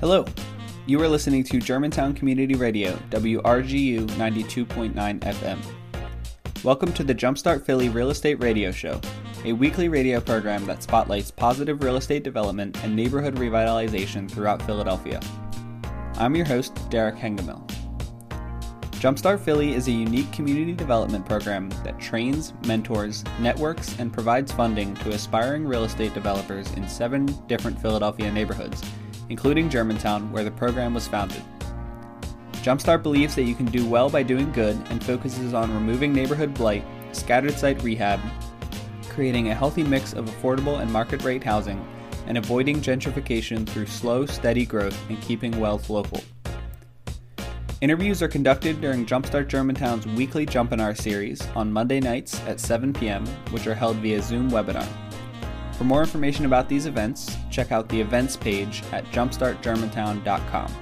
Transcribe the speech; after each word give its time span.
Hello. 0.00 0.24
You 0.86 1.02
are 1.02 1.08
listening 1.08 1.42
to 1.42 1.58
Germantown 1.58 2.14
Community 2.14 2.54
Radio, 2.54 2.92
WRGU 3.10 4.06
92.9 4.10 4.94
FM. 4.94 5.58
Welcome 6.62 6.92
to 6.92 7.02
the 7.02 7.12
Jumpstart 7.12 7.64
Philly 7.64 7.88
Real 7.88 8.10
Estate 8.10 8.36
Radio 8.36 8.70
Show, 8.70 9.00
a 9.44 9.52
weekly 9.52 9.88
radio 9.88 10.20
program 10.20 10.64
that 10.66 10.84
spotlights 10.84 11.32
positive 11.32 11.82
real 11.82 11.96
estate 11.96 12.22
development 12.22 12.80
and 12.84 12.94
neighborhood 12.94 13.34
revitalization 13.34 14.30
throughout 14.30 14.62
Philadelphia. 14.62 15.20
I'm 16.14 16.36
your 16.36 16.46
host, 16.46 16.78
Derek 16.90 17.16
Hengemel. 17.16 17.68
Jumpstart 19.00 19.40
Philly 19.40 19.74
is 19.74 19.88
a 19.88 19.92
unique 19.92 20.30
community 20.30 20.74
development 20.74 21.26
program 21.26 21.70
that 21.82 21.98
trains, 21.98 22.54
mentors, 22.68 23.24
networks, 23.40 23.98
and 23.98 24.12
provides 24.12 24.52
funding 24.52 24.94
to 24.94 25.10
aspiring 25.10 25.66
real 25.66 25.82
estate 25.82 26.14
developers 26.14 26.72
in 26.74 26.86
seven 26.86 27.26
different 27.48 27.80
Philadelphia 27.82 28.30
neighborhoods, 28.30 28.80
including 29.28 29.68
Germantown, 29.68 30.30
where 30.32 30.44
the 30.44 30.50
program 30.50 30.94
was 30.94 31.08
founded. 31.08 31.42
Jumpstart 32.62 33.02
believes 33.02 33.34
that 33.34 33.44
you 33.44 33.54
can 33.54 33.66
do 33.66 33.86
well 33.86 34.10
by 34.10 34.22
doing 34.22 34.52
good 34.52 34.76
and 34.90 35.02
focuses 35.02 35.54
on 35.54 35.72
removing 35.72 36.12
neighborhood 36.12 36.52
blight, 36.54 36.84
scattered 37.12 37.54
site 37.54 37.82
rehab, 37.82 38.20
creating 39.08 39.48
a 39.48 39.54
healthy 39.54 39.82
mix 39.82 40.12
of 40.12 40.26
affordable 40.26 40.80
and 40.80 40.92
market 40.92 41.22
rate 41.22 41.42
housing, 41.42 41.84
and 42.26 42.36
avoiding 42.36 42.80
gentrification 42.80 43.66
through 43.66 43.86
slow, 43.86 44.26
steady 44.26 44.66
growth 44.66 44.98
and 45.08 45.20
keeping 45.22 45.58
wealth 45.58 45.88
local. 45.88 46.22
Interviews 47.80 48.22
are 48.22 48.28
conducted 48.28 48.80
during 48.80 49.06
Jumpstart 49.06 49.46
Germantown's 49.46 50.06
weekly 50.08 50.44
Jumpinar 50.44 51.00
series 51.00 51.46
on 51.54 51.72
Monday 51.72 52.00
nights 52.00 52.40
at 52.40 52.58
7 52.58 52.92
p.m., 52.92 53.24
which 53.50 53.68
are 53.68 53.74
held 53.74 53.96
via 53.98 54.20
Zoom 54.20 54.50
webinar. 54.50 54.86
For 55.78 55.84
more 55.84 56.00
information 56.00 56.44
about 56.44 56.68
these 56.68 56.86
events, 56.86 57.36
check 57.50 57.70
out 57.70 57.88
the 57.88 58.00
events 58.00 58.36
page 58.36 58.82
at 58.90 59.04
jumpstartgermantown.com. 59.06 60.74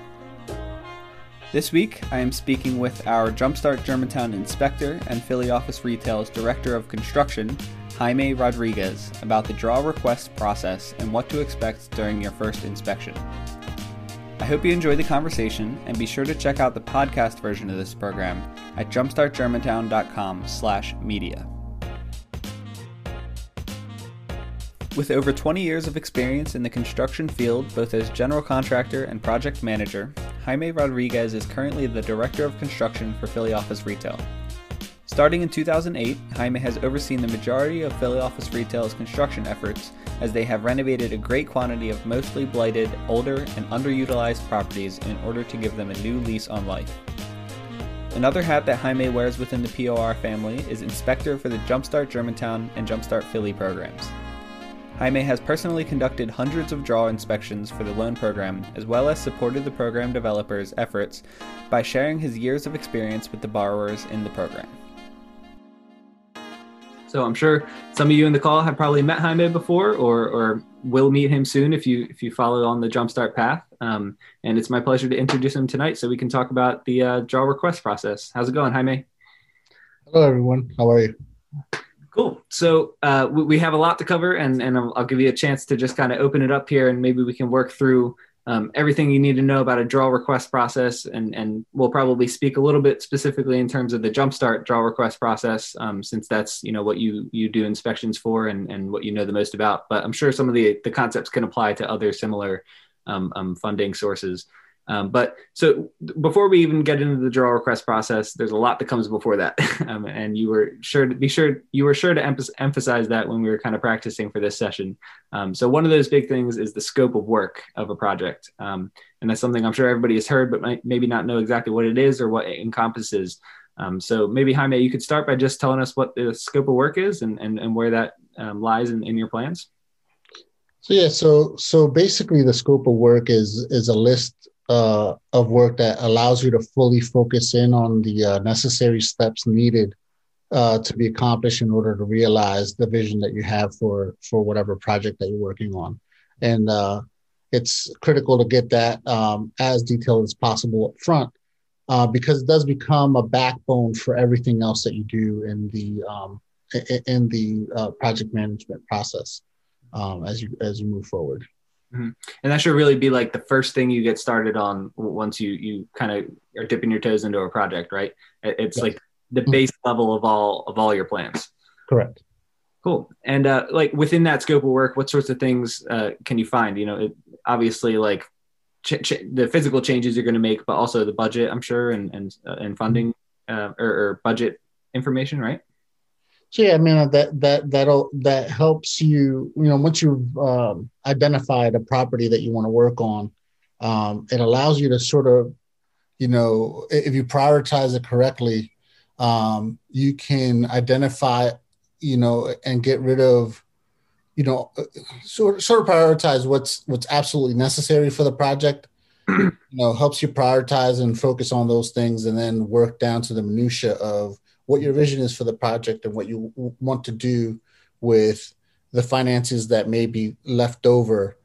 This 1.52 1.70
week, 1.70 2.00
I 2.10 2.20
am 2.20 2.32
speaking 2.32 2.78
with 2.78 3.06
our 3.06 3.30
Jumpstart 3.30 3.84
Germantown 3.84 4.32
Inspector 4.32 4.98
and 5.06 5.22
Philly 5.22 5.50
Office 5.50 5.84
Retail's 5.84 6.30
Director 6.30 6.74
of 6.74 6.88
Construction, 6.88 7.58
Jaime 7.98 8.32
Rodriguez, 8.32 9.12
about 9.20 9.44
the 9.44 9.52
draw 9.52 9.86
request 9.86 10.34
process 10.34 10.94
and 10.98 11.12
what 11.12 11.28
to 11.28 11.40
expect 11.40 11.90
during 11.90 12.22
your 12.22 12.32
first 12.32 12.64
inspection. 12.64 13.14
I 14.40 14.46
hope 14.46 14.64
you 14.64 14.72
enjoy 14.72 14.96
the 14.96 15.04
conversation 15.04 15.78
and 15.84 15.98
be 15.98 16.06
sure 16.06 16.24
to 16.24 16.34
check 16.34 16.58
out 16.58 16.72
the 16.72 16.80
podcast 16.80 17.40
version 17.40 17.68
of 17.68 17.76
this 17.76 17.92
program 17.92 18.42
at 18.78 18.90
jumpstartgermantown.com/media. 18.90 21.55
With 24.96 25.10
over 25.10 25.30
20 25.30 25.60
years 25.60 25.86
of 25.86 25.98
experience 25.98 26.54
in 26.54 26.62
the 26.62 26.70
construction 26.70 27.28
field, 27.28 27.72
both 27.74 27.92
as 27.92 28.08
general 28.10 28.40
contractor 28.40 29.04
and 29.04 29.22
project 29.22 29.62
manager, 29.62 30.14
Jaime 30.46 30.70
Rodriguez 30.70 31.34
is 31.34 31.44
currently 31.44 31.86
the 31.86 32.00
Director 32.00 32.46
of 32.46 32.56
Construction 32.58 33.14
for 33.20 33.26
Philly 33.26 33.52
Office 33.52 33.84
Retail. 33.84 34.18
Starting 35.04 35.42
in 35.42 35.50
2008, 35.50 36.16
Jaime 36.34 36.58
has 36.58 36.78
overseen 36.78 37.20
the 37.20 37.28
majority 37.28 37.82
of 37.82 37.92
Philly 38.00 38.20
Office 38.20 38.54
Retail's 38.54 38.94
construction 38.94 39.46
efforts 39.46 39.92
as 40.22 40.32
they 40.32 40.44
have 40.44 40.64
renovated 40.64 41.12
a 41.12 41.18
great 41.18 41.46
quantity 41.46 41.90
of 41.90 42.06
mostly 42.06 42.46
blighted, 42.46 42.88
older, 43.06 43.40
and 43.56 43.68
underutilized 43.68 44.48
properties 44.48 44.96
in 45.00 45.18
order 45.26 45.44
to 45.44 45.58
give 45.58 45.76
them 45.76 45.90
a 45.90 45.98
new 45.98 46.20
lease 46.20 46.48
on 46.48 46.66
life. 46.66 46.98
Another 48.14 48.40
hat 48.40 48.64
that 48.64 48.78
Jaime 48.78 49.10
wears 49.10 49.36
within 49.36 49.62
the 49.62 49.86
POR 49.86 50.14
family 50.14 50.56
is 50.70 50.80
inspector 50.80 51.36
for 51.36 51.50
the 51.50 51.58
Jumpstart 51.58 52.08
Germantown 52.08 52.70
and 52.76 52.88
Jumpstart 52.88 53.24
Philly 53.24 53.52
programs. 53.52 54.08
Jaime 54.98 55.20
has 55.20 55.40
personally 55.40 55.84
conducted 55.84 56.30
hundreds 56.30 56.72
of 56.72 56.82
draw 56.82 57.08
inspections 57.08 57.70
for 57.70 57.84
the 57.84 57.92
loan 57.92 58.16
program, 58.16 58.64
as 58.76 58.86
well 58.86 59.10
as 59.10 59.18
supported 59.18 59.62
the 59.62 59.70
program 59.70 60.10
developers' 60.10 60.72
efforts 60.78 61.22
by 61.68 61.82
sharing 61.82 62.18
his 62.18 62.38
years 62.38 62.66
of 62.66 62.74
experience 62.74 63.30
with 63.30 63.42
the 63.42 63.48
borrowers 63.48 64.06
in 64.06 64.24
the 64.24 64.30
program. 64.30 64.66
So 67.08 67.22
I'm 67.26 67.34
sure 67.34 67.68
some 67.92 68.08
of 68.08 68.12
you 68.12 68.26
in 68.26 68.32
the 68.32 68.40
call 68.40 68.62
have 68.62 68.78
probably 68.78 69.02
met 69.02 69.18
Jaime 69.18 69.48
before, 69.48 69.92
or 69.92 70.28
or 70.28 70.62
will 70.82 71.10
meet 71.10 71.30
him 71.30 71.44
soon 71.44 71.74
if 71.74 71.86
you 71.86 72.06
if 72.08 72.22
you 72.22 72.30
follow 72.30 72.64
on 72.64 72.80
the 72.80 72.88
Jumpstart 72.88 73.34
path. 73.34 73.62
Um, 73.82 74.16
and 74.44 74.56
it's 74.56 74.70
my 74.70 74.80
pleasure 74.80 75.10
to 75.10 75.16
introduce 75.16 75.54
him 75.54 75.66
tonight, 75.66 75.98
so 75.98 76.08
we 76.08 76.16
can 76.16 76.30
talk 76.30 76.50
about 76.50 76.86
the 76.86 77.02
uh, 77.02 77.20
draw 77.20 77.42
request 77.42 77.82
process. 77.82 78.30
How's 78.32 78.48
it 78.48 78.52
going, 78.52 78.72
Jaime? 78.72 79.04
Hello, 80.06 80.26
everyone. 80.26 80.70
How 80.78 80.90
are 80.90 81.00
you? 81.00 81.14
Cool. 82.16 82.42
So 82.48 82.94
uh, 83.02 83.28
we, 83.30 83.44
we, 83.44 83.58
have 83.58 83.74
a 83.74 83.76
lot 83.76 83.98
to 83.98 84.04
cover, 84.04 84.36
and 84.36 84.62
and 84.62 84.78
I'll, 84.78 84.90
I'll 84.96 85.04
give 85.04 85.20
you 85.20 85.28
a 85.28 85.34
chance 85.34 85.66
to 85.66 85.76
just 85.76 85.98
kind 85.98 86.12
of 86.12 86.18
open 86.18 86.40
it 86.40 86.50
up 86.50 86.66
here, 86.66 86.88
and 86.88 87.02
maybe 87.02 87.22
we 87.22 87.34
can 87.34 87.50
work 87.50 87.70
through 87.72 88.16
um, 88.46 88.70
everything 88.74 89.10
you 89.10 89.18
need 89.18 89.36
to 89.36 89.42
know 89.42 89.60
about 89.60 89.78
a 89.78 89.84
draw 89.84 90.08
request 90.08 90.50
process, 90.50 91.04
and, 91.04 91.34
and 91.34 91.66
we'll 91.74 91.90
probably 91.90 92.26
speak 92.26 92.56
a 92.56 92.60
little 92.60 92.80
bit 92.80 93.02
specifically 93.02 93.58
in 93.58 93.68
terms 93.68 93.92
of 93.92 94.00
the 94.00 94.10
Jumpstart 94.10 94.64
draw 94.64 94.80
request 94.80 95.20
process, 95.20 95.76
um, 95.78 96.02
since 96.02 96.26
that's 96.26 96.62
you 96.62 96.72
know 96.72 96.82
what 96.82 96.96
you 96.96 97.28
you 97.32 97.50
do 97.50 97.66
inspections 97.66 98.16
for 98.16 98.48
and, 98.48 98.72
and 98.72 98.90
what 98.90 99.04
you 99.04 99.12
know 99.12 99.26
the 99.26 99.32
most 99.32 99.52
about. 99.52 99.86
But 99.90 100.02
I'm 100.02 100.12
sure 100.12 100.32
some 100.32 100.48
of 100.48 100.54
the 100.54 100.78
the 100.84 100.90
concepts 100.90 101.28
can 101.28 101.44
apply 101.44 101.74
to 101.74 101.90
other 101.90 102.14
similar 102.14 102.64
um, 103.06 103.30
um 103.36 103.56
funding 103.56 103.92
sources. 103.92 104.46
Um, 104.88 105.10
but 105.10 105.36
so 105.52 105.90
before 106.20 106.48
we 106.48 106.60
even 106.60 106.84
get 106.84 107.02
into 107.02 107.16
the 107.16 107.30
draw 107.30 107.50
request 107.50 107.84
process, 107.84 108.34
there's 108.34 108.52
a 108.52 108.56
lot 108.56 108.78
that 108.78 108.86
comes 108.86 109.08
before 109.08 109.36
that, 109.36 109.58
um, 109.88 110.06
and 110.06 110.38
you 110.38 110.48
were 110.48 110.72
sure 110.80 111.06
to 111.06 111.14
be 111.14 111.28
sure 111.28 111.62
you 111.72 111.84
were 111.84 111.94
sure 111.94 112.14
to 112.14 112.24
emphasize 112.58 113.08
that 113.08 113.28
when 113.28 113.42
we 113.42 113.48
were 113.48 113.58
kind 113.58 113.74
of 113.74 113.80
practicing 113.80 114.30
for 114.30 114.40
this 114.40 114.56
session. 114.56 114.96
Um, 115.32 115.54
so 115.54 115.68
one 115.68 115.84
of 115.84 115.90
those 115.90 116.08
big 116.08 116.28
things 116.28 116.56
is 116.56 116.72
the 116.72 116.80
scope 116.80 117.16
of 117.16 117.24
work 117.24 117.62
of 117.74 117.90
a 117.90 117.96
project, 117.96 118.50
um, 118.58 118.92
and 119.20 119.28
that's 119.28 119.40
something 119.40 119.64
I'm 119.64 119.72
sure 119.72 119.88
everybody 119.88 120.14
has 120.14 120.28
heard, 120.28 120.50
but 120.50 120.60
might 120.62 120.84
maybe 120.84 121.08
not 121.08 121.26
know 121.26 121.38
exactly 121.38 121.72
what 121.72 121.84
it 121.84 121.98
is 121.98 122.20
or 122.20 122.28
what 122.28 122.46
it 122.46 122.60
encompasses. 122.60 123.40
Um, 123.78 124.00
so 124.00 124.26
maybe 124.26 124.52
Jaime, 124.52 124.78
you 124.78 124.90
could 124.90 125.02
start 125.02 125.26
by 125.26 125.34
just 125.34 125.60
telling 125.60 125.80
us 125.80 125.96
what 125.96 126.14
the 126.14 126.32
scope 126.32 126.68
of 126.68 126.74
work 126.74 126.96
is 126.96 127.22
and 127.22 127.40
and, 127.40 127.58
and 127.58 127.74
where 127.74 127.90
that 127.90 128.14
um, 128.38 128.60
lies 128.62 128.90
in, 128.90 129.02
in 129.02 129.16
your 129.18 129.28
plans. 129.28 129.68
So 130.80 130.94
yeah, 130.94 131.08
so 131.08 131.56
so 131.56 131.88
basically 131.88 132.44
the 132.44 132.54
scope 132.54 132.86
of 132.86 132.94
work 132.94 133.28
is 133.28 133.66
is 133.70 133.88
a 133.88 133.98
list 133.98 134.48
uh, 134.68 135.14
of 135.32 135.48
work 135.48 135.76
that 135.76 135.96
allows 136.00 136.42
you 136.42 136.50
to 136.50 136.60
fully 136.60 137.00
focus 137.00 137.54
in 137.54 137.72
on 137.72 138.02
the 138.02 138.24
uh, 138.24 138.38
necessary 138.40 139.00
steps 139.00 139.46
needed 139.46 139.94
uh, 140.52 140.78
to 140.78 140.96
be 140.96 141.06
accomplished 141.06 141.62
in 141.62 141.70
order 141.70 141.96
to 141.96 142.04
realize 142.04 142.74
the 142.74 142.86
vision 142.86 143.20
that 143.20 143.32
you 143.32 143.42
have 143.42 143.74
for 143.76 144.14
for 144.22 144.42
whatever 144.42 144.76
project 144.76 145.18
that 145.18 145.28
you're 145.28 145.38
working 145.38 145.74
on. 145.74 145.98
And 146.40 146.68
uh, 146.68 147.02
it's 147.52 147.90
critical 148.02 148.38
to 148.38 148.44
get 148.44 148.70
that 148.70 149.06
um, 149.06 149.52
as 149.58 149.82
detailed 149.82 150.24
as 150.24 150.34
possible 150.34 150.86
up 150.86 150.94
front 151.00 151.32
uh, 151.88 152.06
because 152.06 152.42
it 152.42 152.48
does 152.48 152.64
become 152.64 153.16
a 153.16 153.22
backbone 153.22 153.94
for 153.94 154.16
everything 154.16 154.62
else 154.62 154.82
that 154.84 154.94
you 154.94 155.04
do 155.04 155.44
in 155.44 155.68
the 155.68 156.02
um, 156.08 156.40
in 157.06 157.28
the 157.28 157.66
uh, 157.76 157.90
project 157.92 158.34
management 158.34 158.84
process 158.86 159.42
um, 159.92 160.26
as 160.26 160.42
you 160.42 160.56
as 160.60 160.80
you 160.80 160.86
move 160.86 161.06
forward 161.06 161.46
Mm-hmm. 161.94 162.10
And 162.42 162.52
that 162.52 162.60
should 162.60 162.74
really 162.74 162.96
be 162.96 163.10
like 163.10 163.32
the 163.32 163.44
first 163.48 163.74
thing 163.74 163.90
you 163.90 164.02
get 164.02 164.18
started 164.18 164.56
on 164.56 164.92
once 164.96 165.40
you 165.40 165.50
you 165.52 165.88
kind 165.96 166.12
of 166.12 166.26
are 166.58 166.66
dipping 166.66 166.90
your 166.90 167.00
toes 167.00 167.24
into 167.24 167.38
a 167.38 167.48
project, 167.48 167.92
right? 167.92 168.12
It's 168.42 168.76
yes. 168.76 168.82
like 168.82 169.00
the 169.30 169.42
mm-hmm. 169.42 169.50
base 169.50 169.72
level 169.84 170.14
of 170.14 170.24
all 170.24 170.64
of 170.66 170.78
all 170.78 170.94
your 170.94 171.04
plans. 171.04 171.48
Correct. 171.88 172.22
Cool. 172.82 173.10
And 173.24 173.46
uh, 173.46 173.66
like 173.70 173.92
within 173.92 174.24
that 174.24 174.42
scope 174.42 174.62
of 174.62 174.68
work, 174.68 174.96
what 174.96 175.10
sorts 175.10 175.28
of 175.28 175.40
things 175.40 175.84
uh, 175.90 176.10
can 176.24 176.38
you 176.38 176.46
find? 176.46 176.78
You 176.78 176.86
know, 176.86 176.98
it, 176.98 177.16
obviously 177.44 177.98
like 177.98 178.24
ch- 178.84 179.02
ch- 179.02 179.24
the 179.32 179.48
physical 179.48 179.80
changes 179.80 180.16
you're 180.16 180.24
going 180.24 180.34
to 180.34 180.40
make, 180.40 180.64
but 180.66 180.76
also 180.76 181.04
the 181.04 181.12
budget, 181.12 181.50
I'm 181.50 181.60
sure, 181.60 181.90
and 181.90 182.14
and 182.14 182.36
uh, 182.46 182.56
and 182.60 182.76
funding 182.76 183.12
uh, 183.48 183.70
or, 183.78 183.86
or 183.86 184.20
budget 184.22 184.60
information, 184.94 185.40
right? 185.40 185.60
Yeah, 186.56 186.74
I 186.74 186.78
mean 186.78 187.10
that 187.10 187.40
that 187.40 187.70
that'll 187.70 188.10
that 188.14 188.50
helps 188.50 189.00
you. 189.00 189.52
You 189.56 189.64
know, 189.64 189.76
once 189.76 190.00
you've 190.00 190.36
um, 190.38 190.90
identified 191.04 191.74
a 191.74 191.80
property 191.80 192.28
that 192.28 192.40
you 192.40 192.50
want 192.50 192.64
to 192.64 192.70
work 192.70 193.00
on, 193.00 193.30
um, 193.80 194.26
it 194.30 194.40
allows 194.40 194.80
you 194.80 194.88
to 194.88 194.98
sort 194.98 195.26
of, 195.26 195.54
you 196.18 196.28
know, 196.28 196.86
if 196.90 197.14
you 197.14 197.24
prioritize 197.24 197.94
it 197.94 198.04
correctly, 198.04 198.72
um, 199.18 199.78
you 199.90 200.14
can 200.14 200.64
identify, 200.70 201.50
you 202.00 202.16
know, 202.16 202.54
and 202.64 202.82
get 202.82 203.00
rid 203.00 203.20
of, 203.20 203.62
you 204.34 204.44
know, 204.44 204.70
uh, 204.78 204.84
sort 205.24 205.62
sort 205.62 205.80
of 205.80 205.86
prioritize 205.86 206.46
what's 206.46 206.82
what's 206.86 207.06
absolutely 207.10 207.54
necessary 207.54 208.08
for 208.08 208.24
the 208.24 208.32
project. 208.32 208.88
you 209.28 209.52
know, 209.72 209.92
helps 209.92 210.22
you 210.22 210.28
prioritize 210.28 211.02
and 211.02 211.20
focus 211.20 211.52
on 211.52 211.68
those 211.68 211.90
things, 211.90 212.24
and 212.24 212.38
then 212.38 212.68
work 212.68 212.98
down 212.98 213.20
to 213.20 213.34
the 213.34 213.42
minutia 213.42 213.92
of 213.94 214.38
what 214.66 214.82
your 214.82 214.92
vision 214.92 215.20
is 215.20 215.36
for 215.36 215.44
the 215.44 215.52
project 215.52 216.04
and 216.04 216.14
what 216.14 216.28
you 216.28 216.52
want 216.80 217.04
to 217.04 217.12
do 217.12 217.60
with 218.00 218.52
the 218.92 219.02
finances 219.02 219.68
that 219.68 219.88
may 219.88 220.06
be 220.06 220.36
left 220.44 220.86
over 220.86 221.36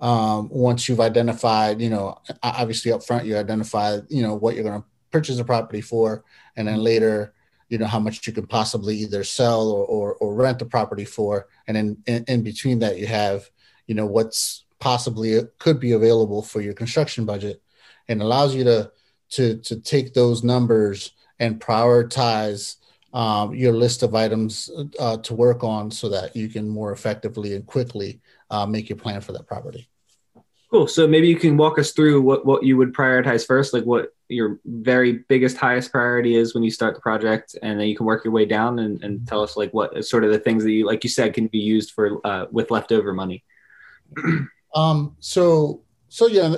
um, 0.00 0.48
once 0.48 0.88
you've 0.88 1.00
identified, 1.00 1.80
you 1.80 1.90
know, 1.90 2.18
obviously 2.42 2.90
up 2.90 3.04
front 3.04 3.26
you 3.26 3.36
identify, 3.36 3.98
you 4.08 4.22
know, 4.22 4.34
what 4.34 4.54
you're 4.54 4.64
going 4.64 4.80
to 4.80 4.86
purchase 5.10 5.38
a 5.38 5.44
property 5.44 5.80
for, 5.80 6.24
and 6.56 6.66
then 6.66 6.78
later, 6.78 7.34
you 7.68 7.78
know, 7.78 7.86
how 7.86 8.00
much 8.00 8.26
you 8.26 8.32
can 8.32 8.46
possibly 8.46 8.96
either 8.96 9.22
sell 9.24 9.68
or 9.68 9.84
or, 9.84 10.14
or 10.14 10.34
rent 10.34 10.58
the 10.58 10.64
property 10.64 11.04
for, 11.04 11.48
and 11.66 11.76
then 11.76 11.96
in, 12.06 12.24
in 12.28 12.42
between 12.42 12.78
that 12.78 12.98
you 12.98 13.06
have, 13.06 13.50
you 13.86 13.94
know, 13.94 14.06
what's 14.06 14.64
possibly 14.78 15.38
could 15.58 15.78
be 15.78 15.92
available 15.92 16.42
for 16.42 16.62
your 16.62 16.72
construction 16.72 17.26
budget 17.26 17.60
and 18.08 18.22
allows 18.22 18.54
you 18.54 18.64
to 18.64 18.90
to 19.28 19.58
to 19.58 19.80
take 19.80 20.14
those 20.14 20.42
numbers 20.42 21.12
and 21.40 21.60
prioritize 21.60 22.76
um, 23.12 23.54
your 23.54 23.72
list 23.72 24.02
of 24.02 24.14
items 24.14 24.70
uh, 25.00 25.16
to 25.18 25.34
work 25.34 25.64
on 25.64 25.90
so 25.90 26.08
that 26.08 26.36
you 26.36 26.48
can 26.48 26.68
more 26.68 26.92
effectively 26.92 27.54
and 27.54 27.66
quickly 27.66 28.20
uh, 28.50 28.66
make 28.66 28.88
your 28.88 28.98
plan 28.98 29.20
for 29.20 29.32
that 29.32 29.46
property. 29.46 29.88
Cool. 30.70 30.86
So 30.86 31.08
maybe 31.08 31.26
you 31.26 31.34
can 31.34 31.56
walk 31.56 31.80
us 31.80 31.90
through 31.90 32.22
what, 32.22 32.46
what 32.46 32.62
you 32.62 32.76
would 32.76 32.92
prioritize 32.92 33.44
first, 33.44 33.74
like 33.74 33.82
what 33.82 34.14
your 34.28 34.60
very 34.64 35.24
biggest, 35.28 35.56
highest 35.56 35.90
priority 35.90 36.36
is 36.36 36.54
when 36.54 36.62
you 36.62 36.70
start 36.70 36.94
the 36.94 37.00
project, 37.00 37.56
and 37.60 37.80
then 37.80 37.88
you 37.88 37.96
can 37.96 38.06
work 38.06 38.24
your 38.24 38.32
way 38.32 38.44
down 38.44 38.78
and, 38.78 39.02
and 39.02 39.26
tell 39.26 39.42
us 39.42 39.56
like 39.56 39.74
what 39.74 40.04
sort 40.04 40.22
of 40.22 40.30
the 40.30 40.38
things 40.38 40.62
that 40.62 40.70
you, 40.70 40.86
like 40.86 41.02
you 41.02 41.10
said, 41.10 41.34
can 41.34 41.48
be 41.48 41.58
used 41.58 41.90
for 41.90 42.24
uh, 42.24 42.46
with 42.52 42.70
leftover 42.70 43.12
money. 43.12 43.42
um, 44.76 45.16
so, 45.18 45.82
so 46.08 46.28
yeah, 46.28 46.54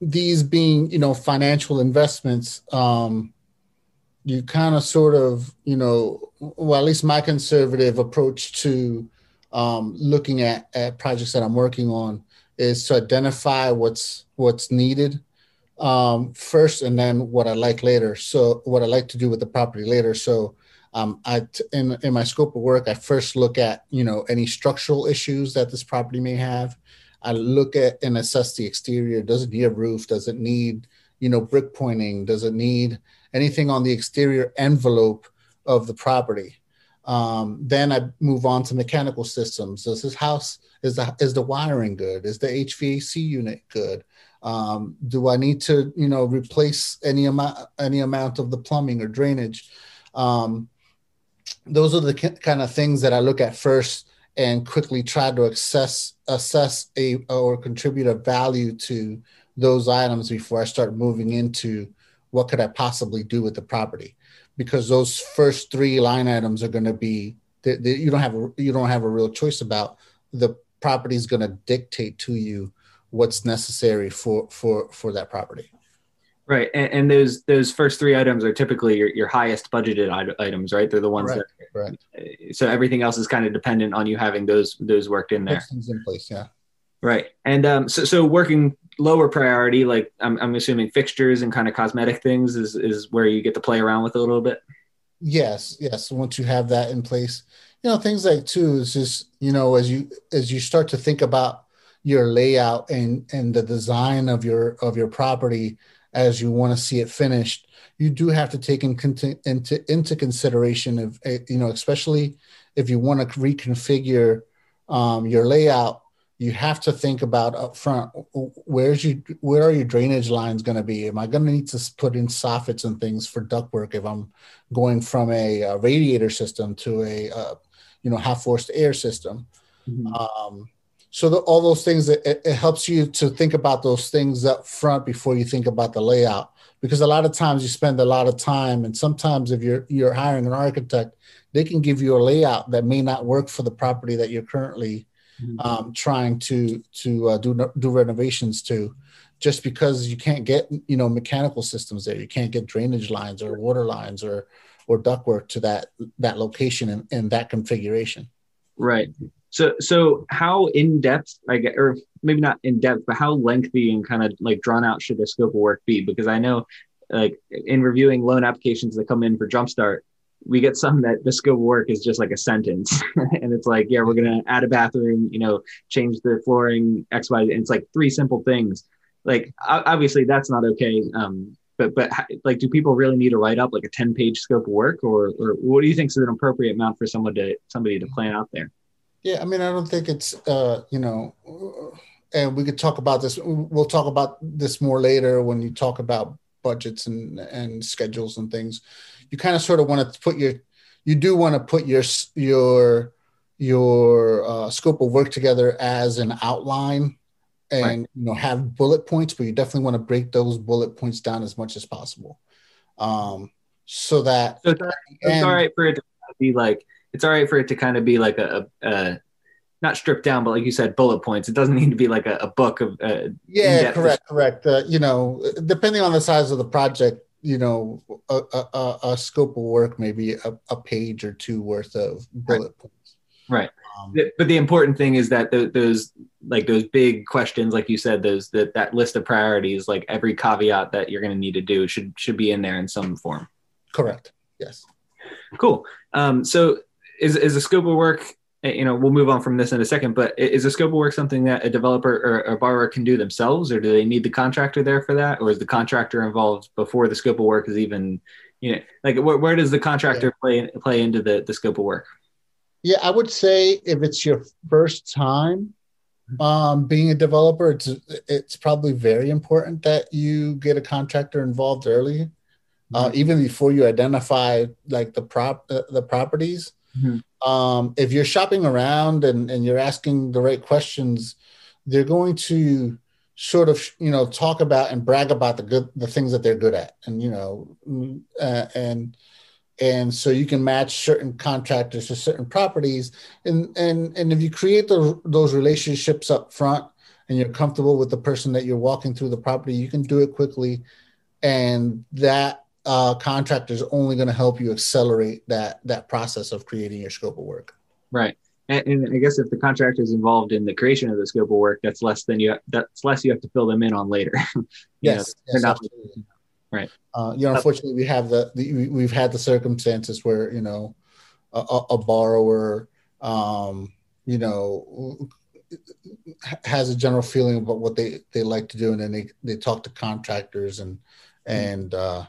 these 0.00 0.42
being, 0.42 0.90
you 0.90 0.98
know, 0.98 1.14
financial 1.14 1.78
investments, 1.78 2.62
um, 2.72 3.32
you 4.24 4.42
kind 4.42 4.74
of 4.74 4.82
sort 4.82 5.14
of, 5.14 5.54
you 5.64 5.76
know, 5.76 6.32
well, 6.38 6.78
at 6.78 6.84
least 6.84 7.04
my 7.04 7.20
conservative 7.20 7.98
approach 7.98 8.52
to 8.62 9.08
um, 9.52 9.94
looking 9.98 10.42
at, 10.42 10.68
at 10.74 10.98
projects 10.98 11.32
that 11.32 11.42
I'm 11.42 11.54
working 11.54 11.88
on 11.88 12.22
is 12.58 12.86
to 12.86 12.96
identify 12.96 13.70
what's 13.70 14.26
what's 14.36 14.70
needed 14.70 15.20
um, 15.78 16.32
first, 16.34 16.82
and 16.82 16.98
then 16.98 17.30
what 17.30 17.48
I 17.48 17.54
like 17.54 17.82
later. 17.82 18.14
So 18.14 18.62
what 18.64 18.82
I 18.82 18.86
like 18.86 19.08
to 19.08 19.18
do 19.18 19.28
with 19.28 19.40
the 19.40 19.46
property 19.46 19.84
later. 19.84 20.14
So 20.14 20.54
um, 20.94 21.20
I 21.24 21.46
in 21.72 21.96
in 22.02 22.12
my 22.12 22.24
scope 22.24 22.54
of 22.54 22.62
work, 22.62 22.88
I 22.88 22.94
first 22.94 23.36
look 23.36 23.58
at 23.58 23.84
you 23.90 24.04
know 24.04 24.22
any 24.28 24.46
structural 24.46 25.06
issues 25.06 25.54
that 25.54 25.70
this 25.70 25.82
property 25.82 26.20
may 26.20 26.36
have. 26.36 26.76
I 27.22 27.32
look 27.32 27.76
at 27.76 28.02
and 28.02 28.18
assess 28.18 28.56
the 28.56 28.66
exterior. 28.66 29.22
Does 29.22 29.44
it 29.44 29.50
need 29.50 29.64
a 29.64 29.70
roof? 29.70 30.06
Does 30.06 30.28
it 30.28 30.36
need 30.36 30.86
you 31.18 31.28
know 31.28 31.40
brick 31.40 31.74
pointing? 31.74 32.24
Does 32.24 32.44
it 32.44 32.54
need 32.54 32.98
anything 33.34 33.70
on 33.70 33.82
the 33.82 33.92
exterior 33.92 34.52
envelope 34.56 35.26
of 35.66 35.86
the 35.86 35.94
property? 35.94 36.56
Um, 37.04 37.58
then 37.60 37.90
I 37.90 38.08
move 38.20 38.46
on 38.46 38.62
to 38.64 38.74
mechanical 38.74 39.24
systems. 39.24 39.84
Does 39.84 40.02
this 40.02 40.14
house 40.14 40.58
is 40.82 40.96
the 40.96 41.14
is 41.20 41.34
the 41.34 41.42
wiring 41.42 41.96
good? 41.96 42.24
Is 42.24 42.38
the 42.38 42.48
HVAC 42.48 43.16
unit 43.16 43.62
good? 43.68 44.04
Um, 44.42 44.96
do 45.08 45.28
I 45.28 45.36
need 45.36 45.60
to 45.62 45.92
you 45.96 46.08
know 46.08 46.24
replace 46.24 46.98
any 47.02 47.26
amount 47.26 47.58
any 47.78 48.00
amount 48.00 48.38
of 48.38 48.50
the 48.50 48.58
plumbing 48.58 49.02
or 49.02 49.08
drainage? 49.08 49.70
Um, 50.14 50.68
those 51.66 51.94
are 51.94 52.00
the 52.00 52.14
kind 52.14 52.62
of 52.62 52.72
things 52.72 53.00
that 53.00 53.12
I 53.12 53.20
look 53.20 53.40
at 53.40 53.56
first 53.56 54.08
and 54.36 54.66
quickly 54.66 55.02
try 55.02 55.30
to 55.30 55.44
assess 55.44 56.14
assess 56.28 56.86
a 56.96 57.16
or 57.28 57.56
contribute 57.56 58.06
a 58.06 58.14
value 58.14 58.72
to 58.72 59.20
those 59.56 59.88
items 59.88 60.30
before 60.30 60.62
I 60.62 60.64
start 60.64 60.96
moving 60.96 61.32
into 61.32 61.92
what 62.32 62.48
could 62.48 62.60
I 62.60 62.66
possibly 62.66 63.22
do 63.22 63.42
with 63.42 63.54
the 63.54 63.62
property? 63.62 64.16
Because 64.56 64.88
those 64.88 65.18
first 65.18 65.70
three 65.70 66.00
line 66.00 66.26
items 66.26 66.62
are 66.62 66.68
going 66.68 66.84
to 66.84 66.92
be 66.92 67.36
they, 67.62 67.76
they, 67.76 67.94
you 67.94 68.10
don't 68.10 68.20
have 68.20 68.34
a, 68.34 68.52
you 68.56 68.72
don't 68.72 68.88
have 68.88 69.04
a 69.04 69.08
real 69.08 69.28
choice 69.28 69.60
about 69.60 69.98
the 70.32 70.56
property 70.80 71.14
is 71.14 71.26
going 71.26 71.40
to 71.40 71.56
dictate 71.66 72.18
to 72.18 72.34
you 72.34 72.72
what's 73.10 73.44
necessary 73.44 74.10
for 74.10 74.48
for 74.50 74.90
for 74.90 75.12
that 75.12 75.30
property. 75.30 75.70
Right 76.46 76.70
and, 76.74 76.92
and 76.92 77.10
those 77.10 77.44
those 77.44 77.70
first 77.70 78.00
three 78.00 78.16
items 78.16 78.44
are 78.44 78.52
typically 78.52 78.98
your, 78.98 79.08
your 79.14 79.28
highest 79.28 79.70
budgeted 79.70 80.10
items 80.40 80.72
right? 80.72 80.90
They're 80.90 81.00
the 81.00 81.08
ones 81.08 81.32
that 81.32 81.46
right. 81.74 82.54
so 82.54 82.68
everything 82.68 83.02
else 83.02 83.16
is 83.16 83.28
kind 83.28 83.46
of 83.46 83.52
dependent 83.52 83.94
on 83.94 84.06
you 84.06 84.16
having 84.16 84.44
those 84.46 84.76
those 84.80 85.08
worked 85.08 85.32
in 85.32 85.44
there. 85.44 85.60
Things 85.60 85.88
in 85.88 86.02
place 86.02 86.28
yeah. 86.30 86.46
Right 87.00 87.26
and 87.44 87.64
um 87.64 87.88
so, 87.88 88.04
so 88.04 88.24
working 88.24 88.76
lower 88.98 89.28
priority 89.28 89.84
like 89.84 90.12
I'm, 90.20 90.38
I'm 90.38 90.54
assuming 90.54 90.90
fixtures 90.90 91.42
and 91.42 91.52
kind 91.52 91.68
of 91.68 91.74
cosmetic 91.74 92.22
things 92.22 92.56
is 92.56 92.76
is 92.76 93.10
where 93.10 93.26
you 93.26 93.42
get 93.42 93.54
to 93.54 93.60
play 93.60 93.80
around 93.80 94.02
with 94.02 94.14
a 94.16 94.18
little 94.18 94.40
bit? 94.40 94.60
Yes 95.20 95.76
yes 95.80 96.10
once 96.10 96.38
you 96.38 96.44
have 96.44 96.68
that 96.68 96.90
in 96.90 97.02
place. 97.02 97.42
You 97.82 97.90
know 97.90 97.98
things 97.98 98.24
like 98.24 98.46
too 98.46 98.76
is 98.76 98.92
just 98.92 99.28
you 99.40 99.52
know 99.52 99.74
as 99.74 99.90
you 99.90 100.10
as 100.32 100.52
you 100.52 100.60
start 100.60 100.88
to 100.88 100.96
think 100.96 101.22
about 101.22 101.64
your 102.02 102.26
layout 102.26 102.90
and 102.90 103.28
and 103.32 103.54
the 103.54 103.62
design 103.62 104.28
of 104.28 104.44
your 104.44 104.76
of 104.82 104.96
your 104.96 105.08
property 105.08 105.78
as 106.14 106.42
you 106.42 106.50
want 106.50 106.76
to 106.76 106.82
see 106.82 107.00
it 107.00 107.08
finished 107.08 107.68
you 107.98 108.10
do 108.10 108.28
have 108.28 108.50
to 108.50 108.58
take 108.58 108.82
in, 108.82 108.98
into 109.44 109.92
into 109.92 110.16
consideration 110.16 110.98
of 110.98 111.20
eh, 111.24 111.38
you 111.48 111.58
know 111.58 111.68
especially 111.68 112.36
if 112.76 112.90
you 112.90 112.98
want 112.98 113.20
to 113.20 113.38
reconfigure 113.38 114.42
um, 114.88 115.26
your 115.26 115.46
layout 115.46 116.01
you 116.42 116.52
have 116.52 116.80
to 116.80 116.92
think 116.92 117.22
about 117.22 117.54
up 117.54 117.76
front 117.76 118.10
where's 118.64 119.04
you 119.04 119.22
where 119.40 119.62
are 119.62 119.72
your 119.72 119.84
drainage 119.84 120.30
lines 120.30 120.62
going 120.62 120.76
to 120.76 120.82
be 120.82 121.06
am 121.06 121.18
i 121.18 121.26
going 121.26 121.44
to 121.44 121.52
need 121.52 121.68
to 121.68 121.92
put 121.96 122.16
in 122.16 122.26
soffits 122.26 122.84
and 122.84 123.00
things 123.00 123.26
for 123.26 123.44
ductwork 123.44 123.94
if 123.94 124.04
i'm 124.04 124.30
going 124.72 125.00
from 125.00 125.30
a, 125.30 125.62
a 125.62 125.76
radiator 125.78 126.30
system 126.30 126.74
to 126.74 127.02
a 127.02 127.30
uh, 127.30 127.54
you 128.02 128.10
know 128.10 128.16
half 128.16 128.42
forced 128.42 128.70
air 128.74 128.92
system 128.92 129.46
mm-hmm. 129.88 130.12
um, 130.14 130.68
so 131.10 131.28
the, 131.28 131.36
all 131.38 131.60
those 131.60 131.84
things 131.84 132.08
it, 132.08 132.22
it, 132.24 132.54
helps 132.54 132.88
you 132.88 133.06
to 133.06 133.28
think 133.28 133.54
about 133.54 133.82
those 133.82 134.08
things 134.10 134.44
up 134.44 134.66
front 134.66 135.04
before 135.06 135.36
you 135.36 135.44
think 135.44 135.66
about 135.66 135.92
the 135.92 136.00
layout 136.00 136.52
because 136.80 137.02
a 137.02 137.06
lot 137.06 137.24
of 137.24 137.32
times 137.32 137.62
you 137.62 137.68
spend 137.68 138.00
a 138.00 138.04
lot 138.04 138.26
of 138.26 138.36
time 138.36 138.84
and 138.84 138.96
sometimes 138.96 139.50
if 139.50 139.62
you're 139.62 139.86
you're 139.88 140.14
hiring 140.14 140.46
an 140.46 140.52
architect 140.52 141.14
they 141.52 141.64
can 141.64 141.80
give 141.80 142.00
you 142.00 142.16
a 142.16 142.22
layout 142.22 142.70
that 142.70 142.84
may 142.84 143.02
not 143.02 143.26
work 143.26 143.48
for 143.48 143.62
the 143.62 143.70
property 143.70 144.16
that 144.16 144.30
you're 144.30 144.42
currently. 144.42 145.06
Um, 145.60 145.92
trying 145.92 146.38
to 146.40 146.82
to 146.92 147.30
uh, 147.30 147.38
do 147.38 147.70
do 147.78 147.90
renovations 147.90 148.62
to 148.62 148.94
just 149.38 149.62
because 149.62 150.08
you 150.08 150.16
can't 150.16 150.44
get 150.44 150.68
you 150.86 150.96
know 150.96 151.08
mechanical 151.08 151.62
systems 151.62 152.04
there 152.04 152.16
you 152.16 152.28
can't 152.28 152.52
get 152.52 152.66
drainage 152.66 153.10
lines 153.10 153.42
or 153.42 153.58
water 153.58 153.84
lines 153.84 154.22
or 154.22 154.46
or 154.86 155.00
ductwork 155.00 155.48
to 155.48 155.60
that 155.60 155.86
that 156.18 156.38
location 156.38 156.88
and, 156.88 157.08
and 157.10 157.30
that 157.30 157.48
configuration. 157.48 158.28
Right. 158.76 159.08
So 159.50 159.74
so 159.80 160.26
how 160.30 160.66
in 160.66 161.00
depth 161.00 161.38
I 161.48 161.58
get 161.58 161.74
or 161.76 161.96
maybe 162.22 162.40
not 162.40 162.58
in 162.62 162.80
depth, 162.80 163.02
but 163.06 163.16
how 163.16 163.32
lengthy 163.32 163.92
and 163.92 164.06
kind 164.06 164.24
of 164.24 164.32
like 164.40 164.60
drawn 164.60 164.84
out 164.84 165.02
should 165.02 165.18
the 165.18 165.26
scope 165.26 165.50
of 165.50 165.54
work 165.54 165.82
be? 165.86 166.00
Because 166.02 166.26
I 166.26 166.38
know 166.38 166.66
like 167.10 167.38
in 167.50 167.82
reviewing 167.82 168.22
loan 168.22 168.44
applications 168.44 168.96
that 168.96 169.08
come 169.08 169.22
in 169.22 169.36
for 169.36 169.48
Jumpstart, 169.48 170.00
we 170.46 170.60
get 170.60 170.76
some 170.76 171.02
that 171.02 171.24
the 171.24 171.32
scope 171.32 171.54
of 171.54 171.60
work 171.60 171.90
is 171.90 172.02
just 172.04 172.20
like 172.20 172.30
a 172.30 172.36
sentence 172.36 173.02
and 173.16 173.52
it's 173.52 173.66
like, 173.66 173.86
yeah, 173.90 174.02
we're 174.02 174.14
gonna 174.14 174.42
add 174.46 174.64
a 174.64 174.68
bathroom, 174.68 175.28
you 175.32 175.38
know, 175.38 175.62
change 175.88 176.18
the 176.22 176.40
flooring, 176.44 177.06
X, 177.12 177.30
Y, 177.30 177.42
and 177.42 177.52
it's 177.52 177.70
like 177.70 177.86
three 177.92 178.10
simple 178.10 178.42
things. 178.42 178.84
Like 179.24 179.54
obviously 179.66 180.24
that's 180.24 180.50
not 180.50 180.64
okay. 180.64 181.02
Um, 181.14 181.56
but 181.78 181.94
but 181.94 182.10
like 182.44 182.58
do 182.58 182.68
people 182.68 182.94
really 182.94 183.16
need 183.16 183.30
to 183.30 183.38
write 183.38 183.58
up 183.58 183.70
like 183.72 183.84
a 183.84 183.88
10 183.88 184.14
page 184.14 184.38
scope 184.38 184.66
of 184.66 184.72
work 184.72 185.02
or 185.02 185.32
or 185.38 185.54
what 185.60 185.82
do 185.82 185.88
you 185.88 185.94
think 185.94 186.10
is 186.10 186.16
an 186.16 186.28
appropriate 186.28 186.74
amount 186.74 186.98
for 186.98 187.06
someone 187.06 187.34
to 187.34 187.56
somebody 187.68 187.98
to 187.98 188.06
plan 188.08 188.34
out 188.34 188.48
there 188.52 188.70
yeah 189.22 189.40
i 189.40 189.44
mean 189.44 189.60
i 189.60 189.70
don't 189.70 189.86
think 189.86 190.08
it's 190.08 190.34
uh 190.48 190.82
you 190.90 190.98
know 190.98 191.34
and 192.34 192.56
we 192.56 192.64
could 192.64 192.78
talk 192.78 192.98
about 192.98 193.22
this 193.22 193.38
we'll 193.42 193.84
talk 193.84 194.06
about 194.06 194.38
this 194.42 194.80
more 194.80 195.00
later 195.00 195.42
when 195.42 195.60
you 195.60 195.70
talk 195.70 195.98
about 195.98 196.36
budgets 196.62 197.06
and 197.06 197.38
and 197.40 197.84
schedules 197.84 198.38
and 198.38 198.50
things 198.50 198.82
you 199.32 199.38
kind 199.38 199.56
of 199.56 199.62
sort 199.62 199.80
of 199.80 199.88
want 199.88 200.12
to 200.12 200.20
put 200.20 200.38
your 200.38 200.52
you 201.04 201.16
do 201.16 201.34
want 201.34 201.54
to 201.54 201.60
put 201.60 201.86
your 201.86 202.04
your 202.36 203.12
your 203.58 204.48
uh, 204.48 204.70
scope 204.70 205.00
of 205.00 205.10
work 205.10 205.30
together 205.30 205.76
as 205.80 206.18
an 206.18 206.34
outline 206.42 207.16
and 207.70 207.84
right. 207.84 207.98
you 208.14 208.24
know 208.24 208.34
have 208.34 208.76
bullet 208.76 209.06
points, 209.06 209.34
but 209.34 209.44
you 209.44 209.52
definitely 209.52 209.80
want 209.80 209.94
to 209.94 209.98
break 209.98 210.30
those 210.30 210.58
bullet 210.58 210.96
points 210.96 211.20
down 211.20 211.42
as 211.42 211.56
much 211.56 211.74
as 211.74 211.86
possible, 211.86 212.38
um, 212.98 213.50
so 213.86 214.22
that 214.22 214.60
so 214.62 214.70
it's, 214.70 214.82
it's 215.22 215.42
all 215.42 215.54
right 215.54 215.72
for 215.74 215.86
it 215.86 215.94
to 215.94 216.02
be 216.38 216.52
like 216.52 216.84
it's 217.12 217.24
all 217.24 217.30
right 217.30 217.48
for 217.48 217.58
it 217.58 217.68
to 217.68 217.76
kind 217.76 217.96
of 217.96 218.04
be 218.04 218.18
like 218.18 218.38
a, 218.38 218.66
a, 218.82 219.18
not 219.80 219.96
stripped 219.96 220.24
down, 220.24 220.44
but 220.44 220.50
like 220.50 220.64
you 220.64 220.72
said, 220.72 220.96
bullet 220.96 221.20
points. 221.20 221.48
It 221.48 221.54
doesn't 221.54 221.74
need 221.74 221.90
to 221.90 221.96
be 221.96 222.08
like 222.08 222.26
a, 222.26 222.36
a 222.36 222.48
book 222.48 222.80
of 222.80 222.98
uh, 223.02 223.28
yeah, 223.46 223.92
correct, 223.92 224.26
correct. 224.28 224.66
Uh, 224.66 224.82
you 224.86 224.98
know, 224.98 225.42
depending 225.64 226.02
on 226.02 226.12
the 226.12 226.20
size 226.20 226.50
of 226.50 226.58
the 226.58 226.64
project, 226.64 227.20
you 227.42 227.58
know, 227.58 228.02
a, 228.28 228.40
a, 228.52 228.98
a 229.02 229.16
scope 229.16 229.56
of 229.56 229.62
work, 229.62 229.98
maybe 229.98 230.34
a, 230.34 230.58
a, 230.70 230.76
page 230.76 231.24
or 231.24 231.32
two 231.32 231.60
worth 231.60 231.94
of 231.96 232.24
bullet 232.32 232.62
right. 232.62 232.78
points. 232.78 233.16
Right. 233.48 233.70
Um, 233.98 234.14
but 234.38 234.48
the 234.48 234.56
important 234.56 234.96
thing 234.96 235.16
is 235.16 235.28
that 235.28 235.50
those 235.50 236.12
like 236.46 236.66
those 236.66 236.84
big 236.84 237.26
questions, 237.26 237.74
like 237.74 237.88
you 237.88 237.98
said, 237.98 238.22
those 238.22 238.48
that 238.50 238.72
that 238.74 238.94
list 238.94 239.16
of 239.16 239.24
priorities, 239.24 239.88
like 239.88 240.04
every 240.08 240.34
caveat 240.34 240.92
that 240.92 241.10
you're 241.10 241.20
going 241.20 241.32
to 241.32 241.38
need 241.38 241.54
to 241.54 241.60
do 241.60 241.86
should 241.86 242.14
should 242.16 242.36
be 242.36 242.52
in 242.52 242.62
there 242.62 242.78
in 242.78 242.88
some 242.88 243.16
form. 243.16 243.48
Correct. 243.92 244.32
Yes. 244.58 244.86
Cool. 245.58 245.84
Um, 246.12 246.44
so 246.44 246.78
is 247.20 247.36
is 247.36 247.56
a 247.56 247.60
scope 247.60 247.86
of 247.86 247.96
work? 247.96 248.24
Eh, 248.62 248.72
you 248.72 248.84
know, 248.84 248.94
we'll 248.94 249.12
move 249.12 249.28
on 249.28 249.42
from 249.42 249.56
this 249.56 249.72
in 249.72 249.80
a 249.80 249.84
second. 249.84 250.14
But 250.14 250.38
is 250.38 250.64
a 250.64 250.70
scope 250.70 250.88
of 250.88 250.94
work 250.94 251.12
something 251.12 251.44
that 251.44 251.64
a 251.64 251.70
developer 251.70 252.14
or 252.14 252.40
a 252.54 252.56
borrower 252.56 252.88
can 252.88 253.04
do 253.04 253.16
themselves, 253.16 253.72
or 253.72 253.80
do 253.80 253.92
they 253.92 254.04
need 254.04 254.22
the 254.22 254.30
contractor 254.30 254.82
there 254.82 255.02
for 255.02 255.14
that, 255.14 255.40
or 255.40 255.50
is 255.50 255.58
the 255.58 255.66
contractor 255.66 256.22
involved 256.22 256.70
before 256.76 257.08
the 257.08 257.14
scope 257.14 257.38
of 257.38 257.44
work 257.44 257.68
is 257.68 257.78
even? 257.78 258.20
You 258.60 258.76
know, 258.76 258.82
like 259.02 259.16
where, 259.16 259.38
where 259.38 259.56
does 259.56 259.72
the 259.72 259.80
contractor 259.80 260.26
yeah. 260.26 260.40
play 260.40 260.70
play 260.80 261.02
into 261.02 261.22
the 261.22 261.42
the 261.46 261.54
scope 261.54 261.78
of 261.78 261.84
work? 261.84 262.06
Yeah, 262.82 262.98
I 263.02 263.10
would 263.10 263.30
say 263.30 263.80
if 263.84 264.02
it's 264.02 264.24
your 264.26 264.44
first 264.68 265.12
time, 265.12 265.74
um, 266.40 266.86
being 266.86 267.10
a 267.10 267.14
developer, 267.14 267.72
it's 267.72 267.88
it's 268.28 268.56
probably 268.56 268.92
very 268.92 269.30
important 269.30 269.82
that 269.82 270.12
you 270.12 270.54
get 270.56 270.76
a 270.76 270.80
contractor 270.80 271.42
involved 271.42 271.86
early, 271.86 272.30
uh, 272.94 273.06
mm-hmm. 273.06 273.16
even 273.16 273.42
before 273.42 273.72
you 273.72 273.86
identify 273.86 274.66
like 274.88 275.14
the 275.14 275.22
prop 275.22 275.66
uh, 275.70 275.82
the 275.90 276.02
properties. 276.02 276.72
Mm-hmm. 276.96 277.18
Um, 277.44 277.94
if 277.96 278.12
you're 278.12 278.24
shopping 278.24 278.64
around 278.64 279.24
and, 279.24 279.50
and 279.50 279.64
you're 279.64 279.78
asking 279.78 280.32
the 280.32 280.40
right 280.40 280.62
questions, 280.62 281.36
they're 281.86 282.04
going 282.04 282.36
to 282.36 282.98
sort 283.34 283.68
of 283.68 283.82
you 283.98 284.10
know 284.10 284.26
talk 284.26 284.60
about 284.60 284.92
and 284.92 285.04
brag 285.04 285.30
about 285.30 285.56
the 285.56 285.62
good 285.62 285.88
the 285.96 286.06
things 286.06 286.32
that 286.32 286.42
they're 286.42 286.54
good 286.54 286.74
at, 286.74 286.96
and 287.06 287.22
you 287.22 287.30
know, 287.30 287.76
uh, 288.40 288.66
and 288.74 289.16
and 289.80 290.12
so 290.14 290.30
you 290.30 290.46
can 290.46 290.62
match 290.62 290.98
certain 290.98 291.32
contractors 291.32 292.06
to 292.06 292.16
certain 292.16 292.46
properties. 292.46 293.12
And 293.44 293.76
and 293.76 294.16
and 294.16 294.32
if 294.32 294.40
you 294.40 294.50
create 294.50 294.88
the, 294.88 295.20
those 295.24 295.54
relationships 295.54 296.30
up 296.30 296.52
front 296.52 296.84
and 297.28 297.38
you're 297.38 297.48
comfortable 297.48 297.98
with 297.98 298.10
the 298.10 298.16
person 298.16 298.52
that 298.52 298.64
you're 298.64 298.76
walking 298.76 299.14
through 299.14 299.30
the 299.30 299.36
property 299.36 299.74
you 299.74 299.88
can 299.88 300.02
do 300.02 300.20
it 300.20 300.34
quickly. 300.34 300.82
And 301.42 302.04
that 302.12 302.61
uh, 302.84 303.14
contractor 303.14 303.74
is 303.74 303.82
only 303.92 304.16
going 304.16 304.28
to 304.28 304.34
help 304.34 304.60
you 304.60 304.72
accelerate 304.72 305.46
that 305.48 305.80
that 305.84 306.08
process 306.08 306.52
of 306.52 306.66
creating 306.66 307.00
your 307.00 307.10
scope 307.10 307.38
of 307.38 307.44
work. 307.44 307.74
Right. 308.10 308.36
And, 308.68 308.86
and, 308.86 309.14
i 309.14 309.18
guess 309.18 309.38
if 309.38 309.50
the 309.50 309.56
contractor 309.56 310.02
is 310.02 310.12
involved 310.12 310.52
in 310.52 310.64
the 310.64 310.72
creation 310.72 311.10
of 311.10 311.18
the 311.18 311.26
scope 311.26 311.50
of 311.50 311.56
work 311.56 311.80
that's 311.82 312.00
less 312.00 312.22
than 312.24 312.38
you 312.38 312.56
that's 312.68 313.04
less 313.04 313.24
you 313.24 313.32
have 313.32 313.40
to 313.40 313.48
fill 313.50 313.66
them 313.66 313.82
in 313.82 313.92
on 313.92 314.08
later. 314.08 314.32
Yes, 315.00 315.34
know, 315.48 315.74
yes 315.74 315.88
Right. 316.72 316.90
Uh, 317.12 317.34
you 317.36 317.46
know, 317.46 317.54
unfortunately, 317.54 317.94
we 317.94 318.06
have 318.06 318.30
the, 318.30 318.50
the, 318.54 318.88
we've 318.88 319.12
had 319.12 319.30
the 319.30 319.38
circumstances 319.38 320.24
where 320.24 320.50
you 320.50 320.62
know 320.62 320.94
a, 321.52 321.80
a 321.90 321.98
borrower, 321.98 322.88
um, 323.20 323.92
you 324.24 324.38
know, 324.38 325.28
has 326.64 326.88
a 326.88 326.96
general 326.96 327.20
feeling 327.20 327.58
about 327.58 327.78
what 327.78 327.94
they 327.94 328.20
they 328.32 328.42
like 328.42 328.68
to 328.70 328.78
do, 328.78 328.92
and 328.92 329.02
then 329.02 329.12
they 329.12 329.28
they 329.44 329.56
talk 329.56 329.82
to 329.82 329.90
contractors, 329.90 330.80
and 330.80 330.98
and 331.44 331.94
uh, 331.94 332.24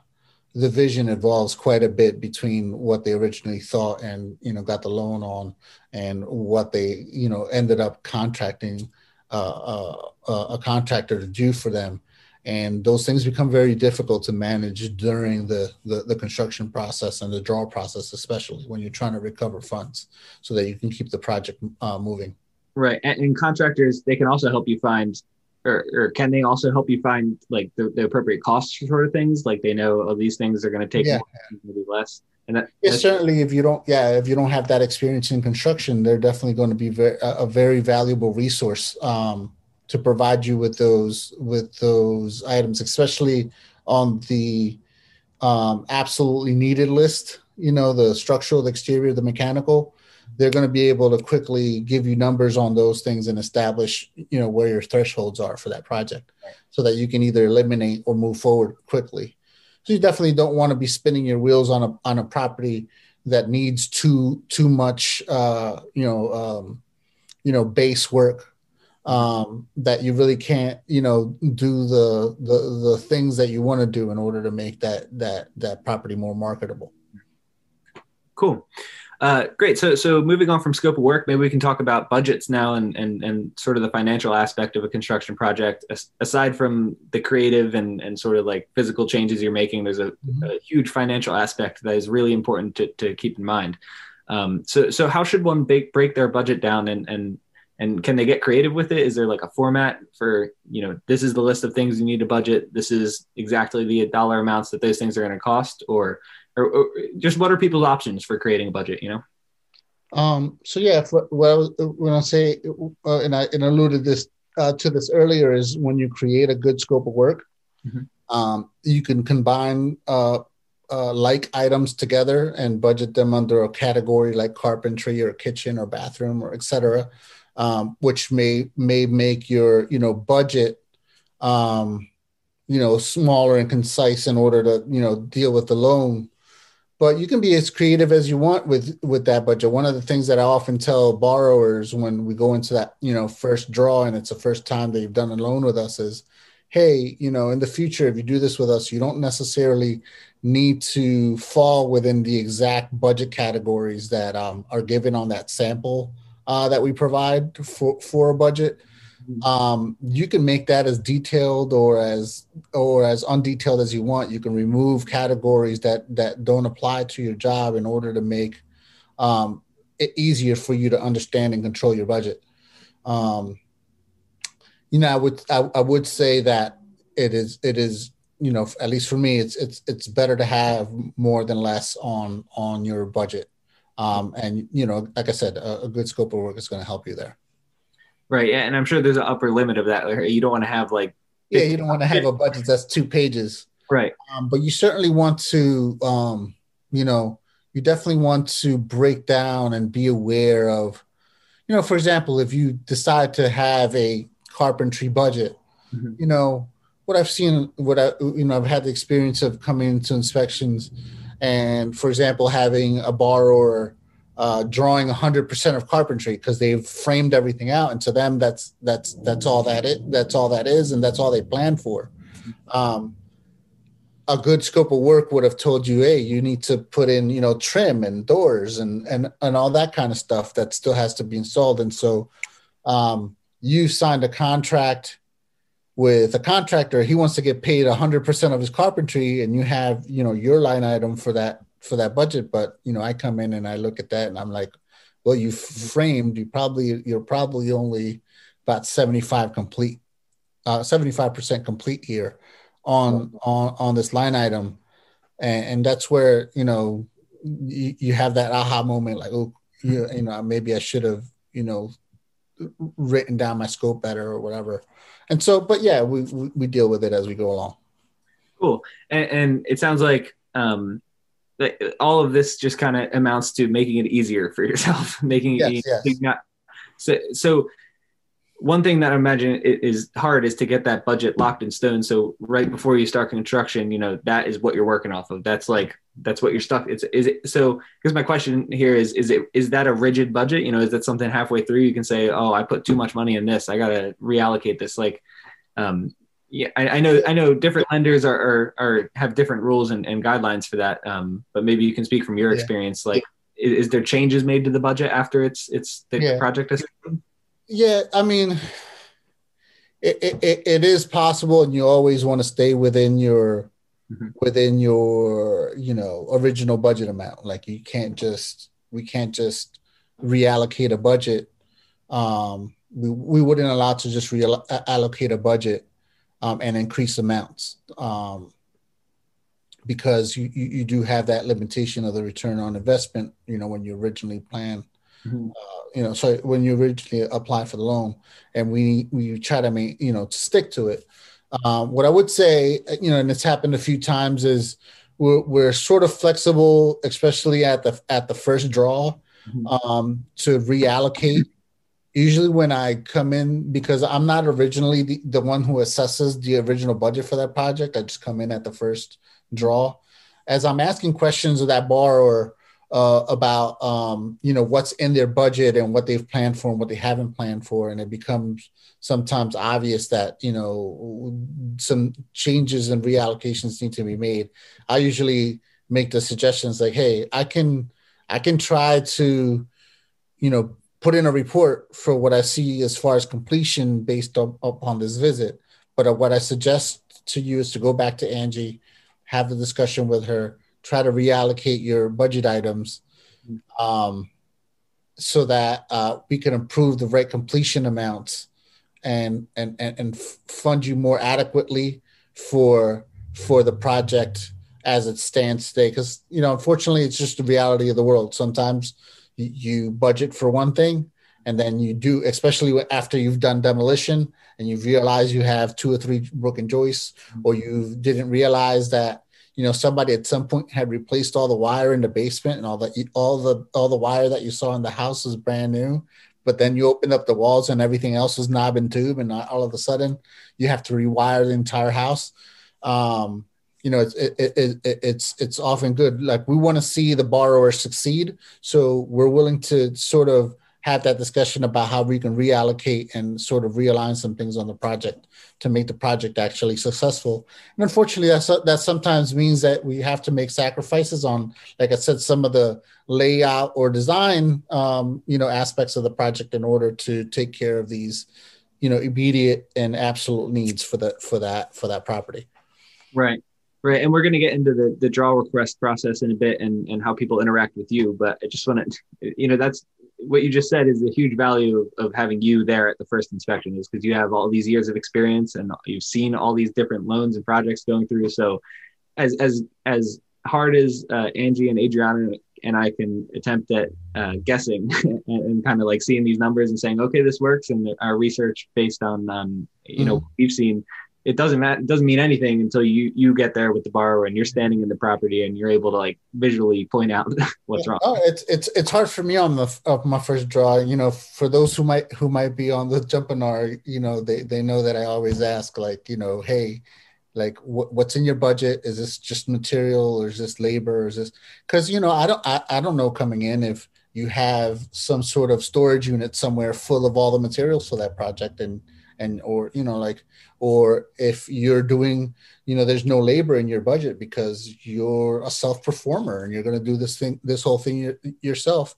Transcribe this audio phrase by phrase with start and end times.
[0.56, 4.82] the vision evolves quite a bit between what they originally thought and you know got
[4.82, 5.56] the loan on,
[5.94, 8.90] and what they you know ended up contracting
[9.32, 9.96] uh,
[10.28, 12.02] uh, a contractor to do for them.
[12.46, 17.32] And those things become very difficult to manage during the, the, the construction process and
[17.32, 20.08] the draw process especially when you're trying to recover funds
[20.42, 22.36] so that you can keep the project uh, moving.
[22.76, 23.00] Right.
[23.04, 25.22] And, and, contractors they can also help you find
[25.66, 29.06] or, or can they also help you find like the, the appropriate costs for sort
[29.06, 31.18] of things like they know oh, these things are going to take yeah.
[31.18, 34.68] more, maybe less and that, yeah, certainly if you don't yeah if you don't have
[34.68, 39.52] that experience in construction they're definitely going to be very, a very valuable resource um,
[39.88, 43.52] to provide you with those with those items, especially
[43.86, 44.78] on the
[45.42, 47.42] um, absolutely needed list.
[47.58, 49.94] You know, the structural, the exterior, the mechanical.
[50.38, 54.12] They're going to be able to quickly give you numbers on those things and establish,
[54.16, 56.32] you know, where your thresholds are for that project,
[56.72, 59.38] so that you can either eliminate or move forward quickly.
[59.84, 62.88] So you definitely don't want to be spinning your wheels on a on a property
[63.26, 66.82] that needs too too much, uh, you know, um,
[67.44, 68.54] you know, base work
[69.06, 73.82] um, that you really can't, you know, do the the the things that you want
[73.82, 76.92] to do in order to make that that that property more marketable.
[78.36, 78.68] Cool.
[79.24, 79.80] Uh, great.
[79.80, 82.74] So, so moving on from scope of work, maybe we can talk about budgets now
[82.74, 85.86] and, and, and sort of the financial aspect of a construction project.
[85.90, 90.00] As, aside from the creative and, and sort of like physical changes you're making, there's
[90.00, 90.44] a, mm-hmm.
[90.44, 93.78] a huge financial aspect that is really important to, to keep in mind.
[94.28, 97.40] Um, so, so how should one break, break their budget down and, and
[97.80, 101.00] and can they get creative with it is there like a format for you know
[101.08, 104.40] this is the list of things you need to budget this is exactly the dollar
[104.40, 106.20] amounts that those things are going to cost or,
[106.56, 109.24] or, or just what are people's options for creating a budget you know
[110.14, 112.58] um so yeah well when i say
[113.06, 116.56] uh, and i and alluded this uh, to this earlier is when you create a
[116.56, 117.46] good scope of work
[117.86, 118.36] mm-hmm.
[118.36, 120.40] um, you can combine uh,
[120.92, 125.88] uh, like items together and budget them under a category like carpentry or kitchen or
[125.88, 127.10] bathroom or etc
[127.56, 130.80] um, which may may make your you know budget
[131.42, 132.08] um,
[132.68, 136.30] you know smaller and concise in order to you know deal with the loan
[137.04, 139.94] but you can be as creative as you want with with that budget one of
[139.94, 143.72] the things that i often tell borrowers when we go into that you know first
[143.72, 146.24] draw and it's the first time they've done a loan with us is
[146.70, 150.02] hey you know in the future if you do this with us you don't necessarily
[150.44, 156.14] need to fall within the exact budget categories that um, are given on that sample
[156.48, 158.82] uh, that we provide for for a budget.
[159.30, 159.44] Mm-hmm.
[159.44, 164.32] Um, you can make that as detailed or as or as undetailed as you want.
[164.32, 168.62] You can remove categories that that don't apply to your job in order to make
[169.20, 169.62] um,
[170.00, 172.44] it easier for you to understand and control your budget.
[173.06, 173.60] Um,
[174.92, 176.80] you know, I would I, I would say that
[177.16, 180.46] it is it is you know at least for me it's it's it's better to
[180.46, 183.50] have more than less on on your budget
[183.98, 186.82] um, and you know, like I said, a, a good scope of work is going
[186.82, 187.38] to help you there.
[188.34, 190.08] Right, yeah, and I'm sure there's an upper limit of that.
[190.28, 191.14] You don't want to have like
[191.52, 194.14] yeah, you don't want to have a budget that's two pages, right?
[194.34, 196.56] Um, but you certainly want to, um,
[196.92, 197.38] you know,
[197.74, 201.06] you definitely want to break down and be aware of,
[201.68, 205.56] you know, for example, if you decide to have a carpentry budget,
[205.94, 206.16] mm-hmm.
[206.18, 206.68] you know,
[207.06, 210.90] what I've seen, what I, you know, I've had the experience of coming into inspections
[211.40, 213.96] and for example having a borrower
[214.38, 219.14] uh, drawing 100% of carpentry because they've framed everything out and to them that's that's
[219.16, 222.10] that's all that it that's all that is and that's all they plan for.
[222.70, 223.16] Um,
[224.28, 227.30] a good scope of work would have told you hey you need to put in
[227.30, 230.94] you know trim and doors and and and all that kind of stuff that still
[230.94, 232.30] has to be installed and so
[232.86, 235.20] um, you signed a contract
[235.96, 240.06] with a contractor he wants to get paid 100% of his carpentry and you have
[240.08, 243.40] you know your line item for that for that budget but you know i come
[243.40, 244.72] in and i look at that and i'm like
[245.24, 248.22] well you framed you probably you're probably only
[248.66, 250.00] about 75 complete
[250.66, 252.40] uh 75% complete here
[252.86, 254.80] on on on this line item.
[255.40, 257.08] And, and that's where you know
[257.44, 261.26] you, you have that aha moment like oh you, you know maybe i should have
[261.52, 261.92] you know
[262.98, 264.84] written down my scope better or whatever.
[265.30, 267.76] And so but yeah we we, we deal with it as we go along.
[268.60, 268.84] Cool.
[269.10, 271.02] And, and it sounds like um
[272.00, 275.84] all of this just kind of amounts to making it easier for yourself making it
[275.86, 276.22] yes, yes.
[276.22, 276.40] Not,
[276.98, 277.70] so so
[278.64, 282.02] one thing that I imagine is hard is to get that budget locked in stone.
[282.02, 285.44] So right before you start construction, you know that is what you're working off of.
[285.44, 286.90] That's like that's what you're stuck.
[286.90, 287.82] It's is it so?
[288.02, 290.64] Because my question here is is it is that a rigid budget?
[290.64, 293.16] You know, is that something halfway through you can say, oh, I put too much
[293.16, 293.68] money in this.
[293.68, 294.98] I got to reallocate this.
[294.98, 295.22] Like,
[295.76, 296.16] um,
[296.54, 300.06] yeah, I, I, know I know different lenders are are, are have different rules and,
[300.06, 301.06] and, guidelines for that.
[301.06, 303.08] Um, but maybe you can speak from your experience.
[303.08, 303.24] Like,
[303.58, 306.38] is, is, there changes made to the budget after it's it's the yeah.
[306.38, 306.86] project is?
[307.68, 308.60] Yeah, I mean,
[310.00, 313.72] it, it, it is possible, and you always want to stay within your
[314.12, 314.28] mm-hmm.
[314.40, 317.44] within your you know original budget amount.
[317.44, 319.80] Like you can't just we can't just
[320.24, 321.52] reallocate a budget.
[322.12, 325.88] Um, we we wouldn't allow to just reallocate a budget
[326.44, 328.52] um, and increase amounts um,
[329.86, 333.34] because you, you, you do have that limitation of the return on investment.
[333.48, 334.84] You know when you originally plan
[335.26, 335.50] Mm-hmm.
[335.50, 338.16] Uh, you know, so when you originally apply for the loan,
[338.56, 341.06] and we we try to make you know to stick to it.
[341.64, 344.78] Um, what I would say, you know, and it's happened a few times, is
[345.20, 349.16] we're, we're sort of flexible, especially at the at the first draw,
[349.48, 349.68] mm-hmm.
[349.68, 351.46] um, to reallocate.
[352.14, 356.58] Usually, when I come in, because I'm not originally the, the one who assesses the
[356.58, 359.18] original budget for that project, I just come in at the first
[359.54, 359.96] draw.
[360.48, 362.56] As I'm asking questions of that borrower,
[362.94, 366.80] uh, about um, you know what's in their budget and what they've planned for and
[366.80, 371.36] what they haven't planned for, and it becomes sometimes obvious that you know
[371.80, 374.52] some changes and reallocations need to be made.
[374.88, 377.92] I usually make the suggestions like, "Hey, I can
[378.30, 379.68] I can try to
[380.38, 384.38] you know put in a report for what I see as far as completion based
[384.38, 385.62] on, upon this visit,
[385.96, 388.82] but uh, what I suggest to you is to go back to Angie,
[389.26, 393.02] have the discussion with her." try to reallocate your budget items
[393.80, 394.30] um,
[395.18, 398.48] so that uh, we can improve the rate completion amounts
[399.04, 402.02] and, and and and fund you more adequately
[402.36, 404.52] for for the project
[404.86, 408.34] as it stands today because you know unfortunately it's just the reality of the world
[408.34, 408.94] sometimes
[409.38, 411.10] you budget for one thing
[411.46, 415.92] and then you do especially after you've done demolition and you realize you have two
[415.92, 419.24] or three broken joists or you didn't realize that
[419.56, 422.66] you know somebody at some point had replaced all the wire in the basement and
[422.66, 425.72] all the all the all the wire that you saw in the house is brand
[425.72, 426.04] new
[426.46, 429.32] but then you open up the walls and everything else is knob and tube and
[429.32, 430.18] all of a sudden
[430.58, 432.32] you have to rewire the entire house.
[432.82, 433.46] Um,
[433.84, 437.14] you know it's it, it, it, it's it's often good like we want to see
[437.14, 442.20] the borrower succeed so we're willing to sort of have that discussion about how we
[442.20, 445.28] can reallocate and sort of realign some things on the project
[445.60, 447.48] to make the project actually successful.
[447.78, 451.96] And unfortunately, that's, that sometimes means that we have to make sacrifices on, like I
[451.96, 456.66] said, some of the layout or design, um, you know, aspects of the project in
[456.66, 458.26] order to take care of these,
[458.82, 462.50] you know, immediate and absolute needs for the for that for that property.
[463.16, 463.42] Right.
[463.84, 464.02] Right.
[464.02, 466.88] And we're going to get into the, the draw request process in a bit and,
[466.88, 468.16] and how people interact with you.
[468.18, 469.86] But I just want to, you know, that's
[470.20, 473.06] what you just said is the huge value of, of having you there at the
[473.06, 476.54] first inspection is because you have all these years of experience and you've seen all
[476.54, 478.30] these different loans and projects going through.
[478.30, 478.62] So
[479.18, 482.32] as as as hard as uh, Angie and Adriana
[482.64, 486.70] and I can attempt at uh, guessing and, and kind of like seeing these numbers
[486.70, 490.08] and saying, okay, this works, and our research based on um, you mm-hmm.
[490.08, 490.86] know we've seen
[491.26, 494.26] it doesn't matter it doesn't mean anything until you you get there with the borrower
[494.26, 497.32] and you're standing in the property and you're able to like visually point out
[497.66, 498.00] what's wrong.
[498.04, 500.80] Oh, it's it's it's hard for me on the of my first draw.
[500.80, 504.42] You know for those who might who might be on the Jumpinar you know they
[504.42, 506.82] they know that i always ask like you know hey
[507.36, 508.82] like what, what's in your budget?
[508.84, 511.32] Is this just material or is this labor or is this
[511.66, 515.24] because you know i don't I, I don't know coming in if you have some
[515.24, 518.82] sort of storage unit somewhere full of all the materials for that project and
[519.20, 520.24] and or you know like
[520.60, 522.34] or if you're doing
[522.66, 526.64] you know there's no labor in your budget because you're a self performer and you're
[526.64, 528.96] going to do this thing this whole thing yourself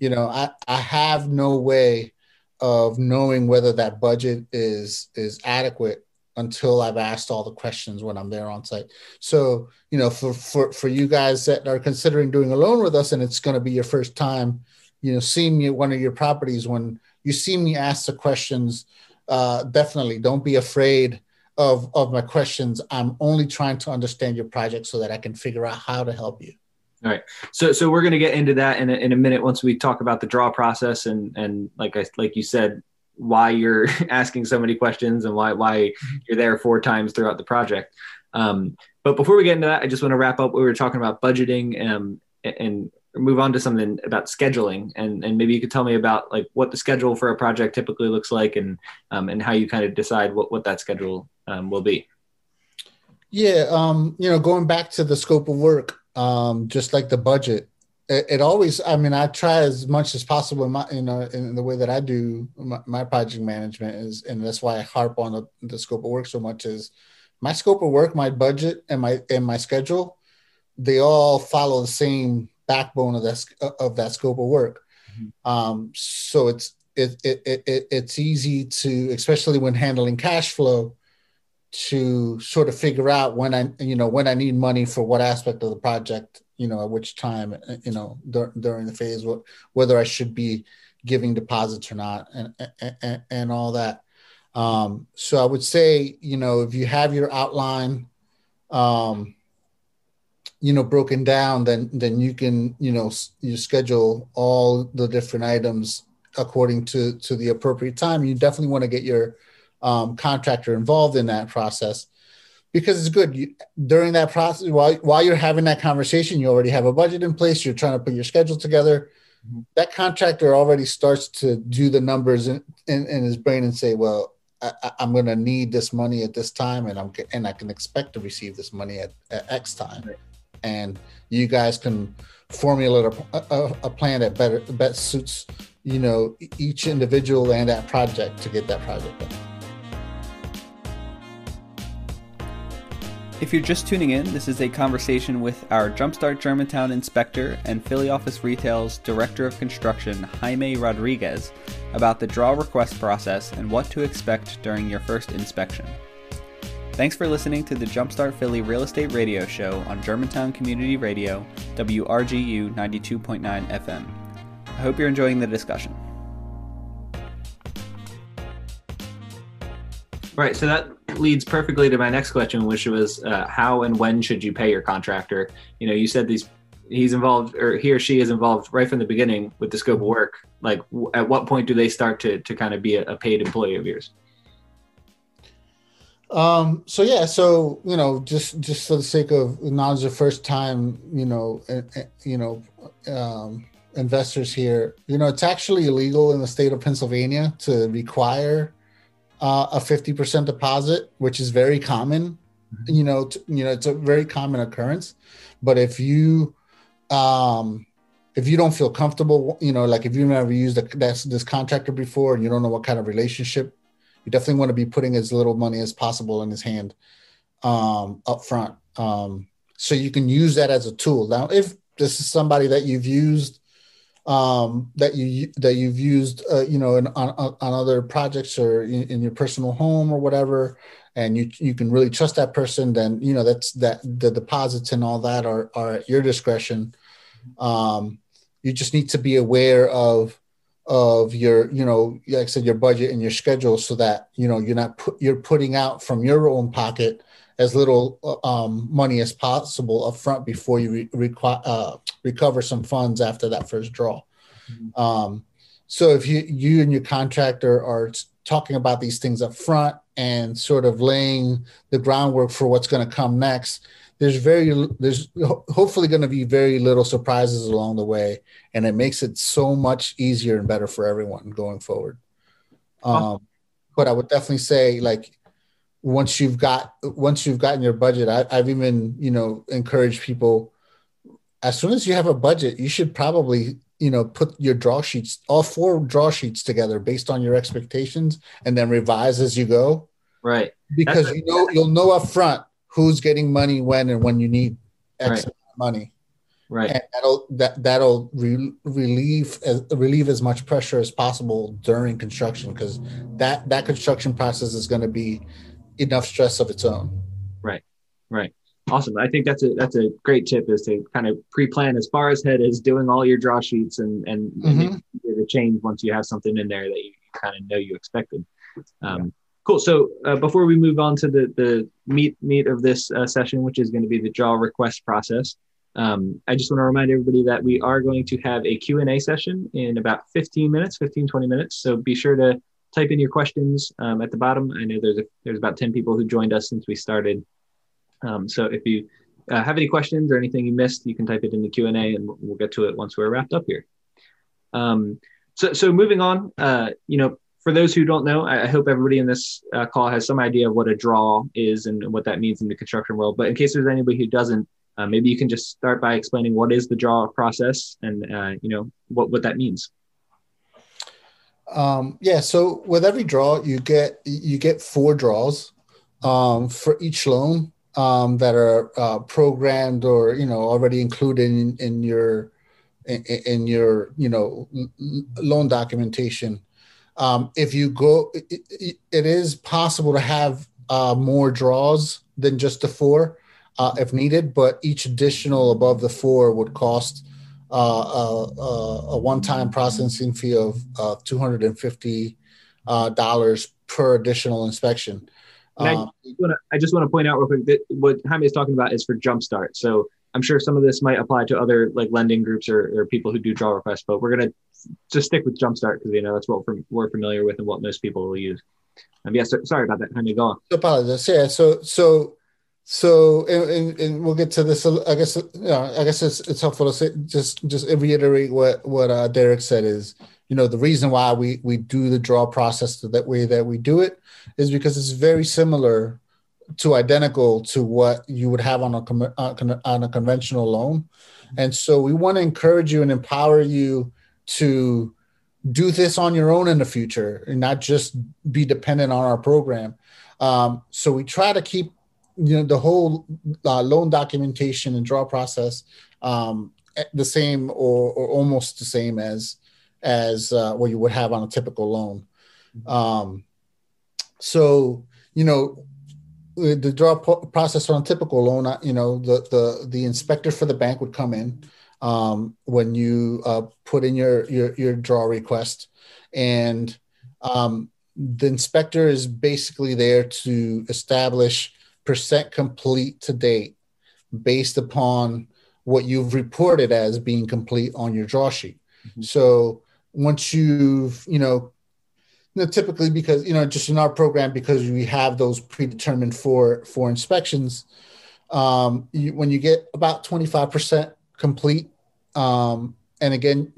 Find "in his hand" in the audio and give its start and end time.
216.42-216.94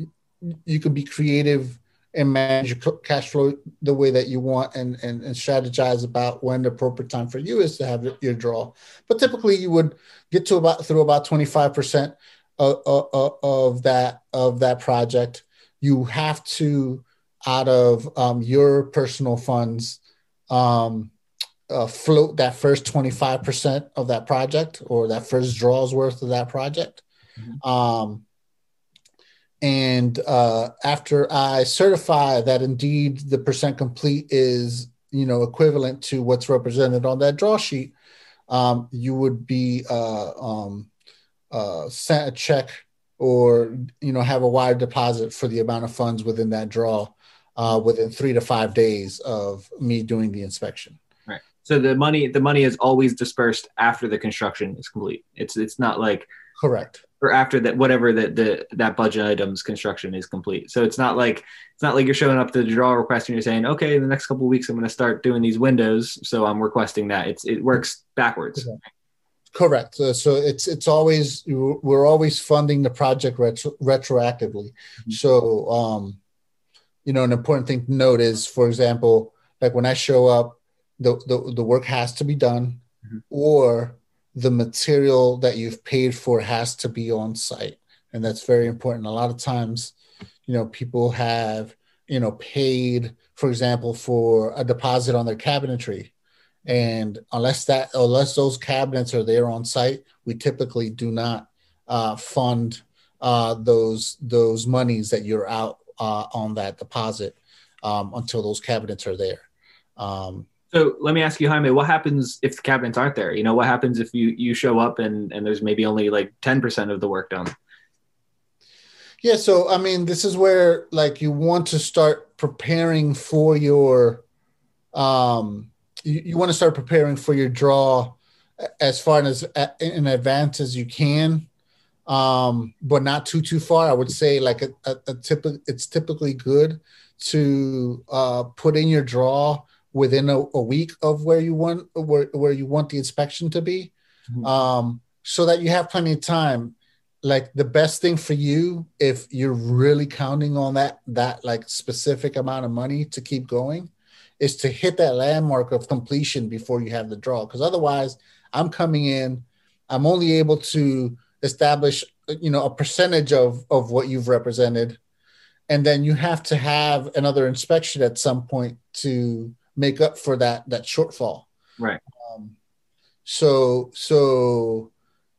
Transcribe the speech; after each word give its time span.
you 0.65 0.81
can 0.81 0.95
be 0.95 1.05
creative 1.05 1.79
and 2.15 2.33
manage 2.33 2.69
your 2.69 2.97
cash 2.99 3.31
flow 3.31 3.55
the 3.83 3.95
way 3.95 4.11
that 4.11 4.29
you 4.29 4.41
want 4.41 4.75
and, 4.77 4.97
and, 5.03 5.23
and 5.23 5.35
strategize 5.35 6.05
about 6.05 6.45
when 6.45 6.63
the 6.63 6.69
appropriate 6.69 7.11
time 7.11 7.29
for 7.29 7.39
you 7.39 7.61
is 7.61 7.77
to 7.77 7.87
have 7.87 8.07
your 8.21 8.35
draw. 8.35 8.73
But 9.09 9.19
typically 9.19 9.57
you 9.57 9.71
would 9.71 9.97
get 10.31 10.47
to 10.47 10.57
about 10.57 10.87
through 10.87 11.01
about 11.01 11.27
25% 11.27 12.15
of, 12.59 12.83
of, 12.87 13.39
of 13.43 13.83
that 13.83 14.23
of 14.33 14.61
that 14.61 14.79
project. 14.79 15.43
You 15.81 16.05
have 16.05 16.45
to 16.45 17.05
out 17.47 17.69
of 17.69 18.17
um, 18.17 18.43
your 18.43 18.85
personal 18.85 19.37
funds 19.37 20.01
um, 20.51 21.11
uh, 21.69 21.87
float 21.87 22.37
that 22.37 22.55
first 22.55 22.85
25% 22.85 23.91
of 23.97 24.09
that 24.09 24.27
project 24.27 24.83
or 24.87 25.09
that 25.09 25.27
first 25.27 25.57
draws 25.57 25.95
worth 25.95 26.23
of 26.23 26.29
that 26.29 26.49
project. 26.49 27.03
Mm-hmm. 27.39 27.69
Um, 27.69 28.27
and 29.65 30.21
uh, 30.27 30.69
after 30.85 31.27
I 31.33 31.65
certify 31.65 32.43
that 32.43 32.61
indeed 32.61 33.21
the 33.31 33.39
percent 33.39 33.79
complete 33.79 34.27
is 34.29 34.89
you 35.11 35.25
know 35.25 35.43
equivalent 35.43 36.03
to 36.05 36.23
what's 36.23 36.51
represented 36.51 37.07
on 37.07 37.21
that 37.21 37.37
draw 37.37 37.57
sheet, 37.57 37.95
um, 38.51 38.89
you 38.93 39.15
would 39.15 39.47
be 39.47 39.83
uh, 39.89 40.33
um, 40.33 40.91
uh, 41.51 41.89
sent 41.89 42.29
a 42.29 42.33
check 42.33 42.69
or 43.17 43.79
you 44.03 44.13
know 44.13 44.21
have 44.21 44.43
a 44.43 44.49
wire 44.49 44.75
deposit 44.75 45.33
for 45.33 45.49
the 45.49 45.61
amount 45.61 45.85
of 45.85 45.91
funds 45.91 46.23
within 46.23 46.51
that 46.51 46.69
draw 46.69 47.09
uh, 47.57 47.81
within 47.83 48.11
three 48.11 48.35
to 48.35 48.43
five 48.43 48.75
days 48.75 49.19
of 49.21 49.67
me 49.81 50.03
doing 50.03 50.31
the 50.31 50.43
inspection. 50.43 50.99
Right. 51.27 51.41
So 51.63 51.79
the 51.79 51.95
money 51.95 52.29
the 52.29 52.41
money 52.41 52.65
is 52.65 52.77
always 52.81 53.15
dispersed 53.15 53.69
after 53.79 54.09
the 54.09 54.19
construction 54.19 54.77
is 54.77 54.91
complete. 54.91 55.25
It's 55.35 55.57
it's 55.57 55.79
not 55.79 56.01
like 56.01 56.29
correct 56.61 57.07
or 57.25 57.33
after 57.33 57.59
that 57.61 57.77
whatever 57.77 58.13
that 58.13 58.37
the 58.37 58.67
that 58.73 58.97
budget 58.97 59.27
items 59.27 59.63
construction 59.63 60.15
is 60.15 60.27
complete. 60.27 60.71
So 60.71 60.85
it's 60.85 60.99
not 60.99 61.17
like 61.17 61.39
it's 61.75 61.83
not 61.83 61.95
like 61.95 62.05
you're 62.07 62.15
showing 62.15 62.39
up 62.39 62.51
to 62.53 62.63
the 62.63 62.71
draw 62.71 62.93
request 62.93 63.29
and 63.29 63.35
you're 63.35 63.43
saying 63.43 63.67
okay 63.67 63.97
in 63.97 64.03
the 64.03 64.09
next 64.09 64.27
couple 64.27 64.47
weeks 64.47 64.69
i'm 64.69 64.77
going 64.77 64.87
to 64.87 64.93
start 64.93 65.23
doing 65.23 65.43
these 65.43 65.59
windows. 65.59 66.19
So 66.29 66.45
i'm 66.47 66.63
requesting 66.63 67.09
that. 67.09 67.29
It's 67.29 67.47
it 67.47 67.63
works 67.63 68.05
backwards. 68.15 68.69
Correct. 69.55 69.99
Uh, 70.01 70.13
so 70.13 70.35
it's 70.35 70.69
it's 70.69 70.89
always 70.89 71.45
we're 71.47 72.07
always 72.07 72.41
funding 72.41 72.83
the 72.83 72.91
project 72.91 73.39
retro, 73.39 73.73
retroactively. 73.83 74.71
Mm-hmm. 74.71 75.11
so 75.11 75.69
um 75.71 76.19
you 77.05 77.13
know 77.13 77.25
an 77.25 77.33
important 77.33 77.67
thing 77.67 77.87
to 77.87 77.95
note 77.95 78.21
is 78.21 78.47
for 78.47 78.67
example 78.67 79.35
like 79.61 79.75
when 79.75 79.87
i 79.87 79.95
show 79.95 80.27
up 80.27 80.59
the 80.99 81.17
the, 81.27 81.53
the 81.55 81.65
work 81.65 81.85
has 81.85 82.13
to 82.15 82.25
be 82.25 82.35
done 82.35 82.81
mm-hmm. 83.07 83.19
or 83.31 83.97
the 84.35 84.51
material 84.51 85.37
that 85.39 85.57
you've 85.57 85.85
paid 85.85 86.15
for 86.15 86.41
has 86.41 86.75
to 86.77 86.89
be 86.89 87.11
on 87.11 87.35
site. 87.35 87.77
And 88.13 88.25
that's 88.25 88.45
very 88.45 88.67
important. 88.67 89.07
A 89.07 89.11
lot 89.11 89.31
of 89.31 89.39
times 89.39 89.93
you 90.47 90.55
know 90.55 90.67
people 90.67 91.11
have 91.11 91.75
you 92.07 92.21
know 92.21 92.33
paid 92.33 93.15
for 93.35 93.49
example 93.49 93.95
for 93.95 94.53
a 94.57 94.65
deposit 94.65 95.15
on 95.15 95.27
their 95.27 95.37
cabinetry. 95.37 96.11
And 96.67 97.19
unless 97.33 97.67
that 97.67 97.91
unless 97.95 98.35
those 98.35 98.57
cabinets 98.57 99.15
are 99.15 99.25
there 99.25 99.49
on 99.49 99.65
site 99.65 100.05
we 100.25 100.35
typically 100.35 100.91
do 100.91 101.11
not 101.11 101.49
uh, 101.87 102.17
fund 102.17 102.83
uh, 103.21 103.55
those 103.55 104.17
those 104.21 104.67
monies 104.67 105.11
that 105.11 105.25
you're 105.25 105.49
out 105.49 105.79
uh, 105.99 106.27
on 106.33 106.55
that 106.55 106.79
deposit 106.79 107.37
um, 107.83 108.13
until 108.15 108.43
those 108.43 108.61
cabinets 108.61 109.07
are 109.07 109.17
there. 109.17 109.41
Um, 109.97 110.47
so 110.75 110.97
let 111.01 111.15
me 111.15 111.23
ask 111.23 111.41
you, 111.41 111.49
Jaime, 111.49 111.71
what 111.71 111.87
happens 111.87 112.39
if 112.43 112.57
the 112.57 112.63
cabinets 112.63 112.99
aren't 112.99 113.15
there? 113.15 113.33
You 113.33 113.45
know, 113.45 113.55
what 113.55 113.67
happens 113.67 114.01
if 114.01 114.13
you 114.13 114.35
you 114.37 114.55
show 114.55 114.81
up 114.81 114.99
and 114.99 115.33
and 115.33 115.47
there's 115.47 115.63
maybe 115.63 115.87
only 115.87 116.11
like 116.11 116.33
ten 116.43 116.61
percent 116.61 116.91
of 116.91 117.01
the 117.01 117.09
work 117.09 117.31
done? 117.31 117.55
Yeah, 119.23 119.37
so 119.37 119.71
I 119.71 119.79
mean, 119.79 120.05
this 120.05 120.25
is 120.25 120.37
where 120.37 120.87
like 120.91 121.23
you 121.23 121.31
want 121.31 121.69
to 121.69 121.79
start 121.79 122.37
preparing 122.37 123.15
for 123.15 123.57
your, 123.57 124.25
um, 124.93 125.71
you, 126.03 126.23
you 126.27 126.37
want 126.37 126.51
to 126.51 126.55
start 126.55 126.75
preparing 126.75 127.17
for 127.17 127.35
your 127.35 127.49
draw 127.49 128.13
as 128.81 129.01
far 129.01 129.23
as 129.23 129.45
in 129.81 130.09
advance 130.09 130.61
as 130.61 130.77
you 130.77 130.87
can, 130.87 131.47
um, 132.07 132.75
but 132.83 133.03
not 133.03 133.27
too 133.27 133.41
too 133.41 133.61
far. 133.61 133.89
I 133.89 133.93
would 133.93 134.11
say 134.11 134.41
like 134.41 134.63
a, 134.63 134.71
a, 134.85 134.97
a 135.07 135.17
it's 135.69 135.87
typically 135.87 136.35
good 136.35 136.81
to 137.19 138.05
uh, 138.11 138.43
put 138.43 138.77
in 138.77 138.89
your 138.89 139.03
draw 139.03 139.63
within 139.95 140.29
a, 140.29 140.41
a, 140.53 140.61
week 140.61 140.93
of 141.03 141.25
where 141.25 141.41
you 141.41 141.55
want 141.55 141.89
where, 141.95 142.29
where 142.33 142.53
you 142.53 142.67
want 142.67 142.91
the 142.91 142.99
inspection 142.99 143.49
to 143.49 143.63
be, 143.63 143.93
mm-hmm. 144.31 144.45
um, 144.45 145.01
so 145.23 145.47
that 145.47 145.61
you 145.61 145.71
have 145.71 145.89
plenty 145.89 146.13
of 146.13 146.21
time. 146.21 146.75
Like 147.23 147.55
the 147.55 147.65
best 147.65 148.03
thing 148.03 148.19
for 148.19 148.35
you 148.35 148.85
if 149.01 149.27
you're 149.31 149.55
really 149.55 150.05
counting 150.07 150.59
on 150.59 150.75
that 150.75 151.01
that 151.07 151.43
like 151.43 151.67
specific 151.71 152.37
amount 152.37 152.67
of 152.67 152.71
money 152.71 153.07
to 153.07 153.23
keep 153.23 153.47
going 153.47 153.89
is 154.39 154.57
to 154.59 154.69
hit 154.69 154.99
that 154.99 155.15
landmark 155.15 155.73
of 155.73 155.89
completion 155.89 156.51
before 156.51 156.83
you 156.83 156.91
have 156.91 157.09
the 157.09 157.17
draw. 157.17 157.47
Because 157.47 157.63
otherwise 157.63 158.19
i'm 158.53 158.69
coming 158.69 159.07
in 159.07 159.43
i'm 159.89 160.07
only 160.07 160.35
able 160.35 160.59
to 160.59 161.17
establish 161.43 162.05
you 162.41 162.51
know 162.51 162.65
a 162.65 162.75
percentage 162.75 163.33
of 163.33 163.65
of 163.71 163.91
what 163.91 164.09
you've 164.09 164.29
represented. 164.29 164.99
And 165.69 165.85
then 165.85 166.05
you 166.05 166.15
have 166.15 166.43
to 166.45 166.57
have 166.57 167.11
another 167.17 167.47
inspection 167.47 168.03
at 168.03 168.19
some 168.19 168.47
point 168.47 168.79
to 168.95 169.55
make 169.77 170.01
up 170.01 170.19
for 170.19 170.37
that 170.37 170.69
that 170.69 170.83
shortfall 170.83 171.45
right 171.79 172.01
um, 172.31 172.57
so 173.25 173.91
so 173.95 174.91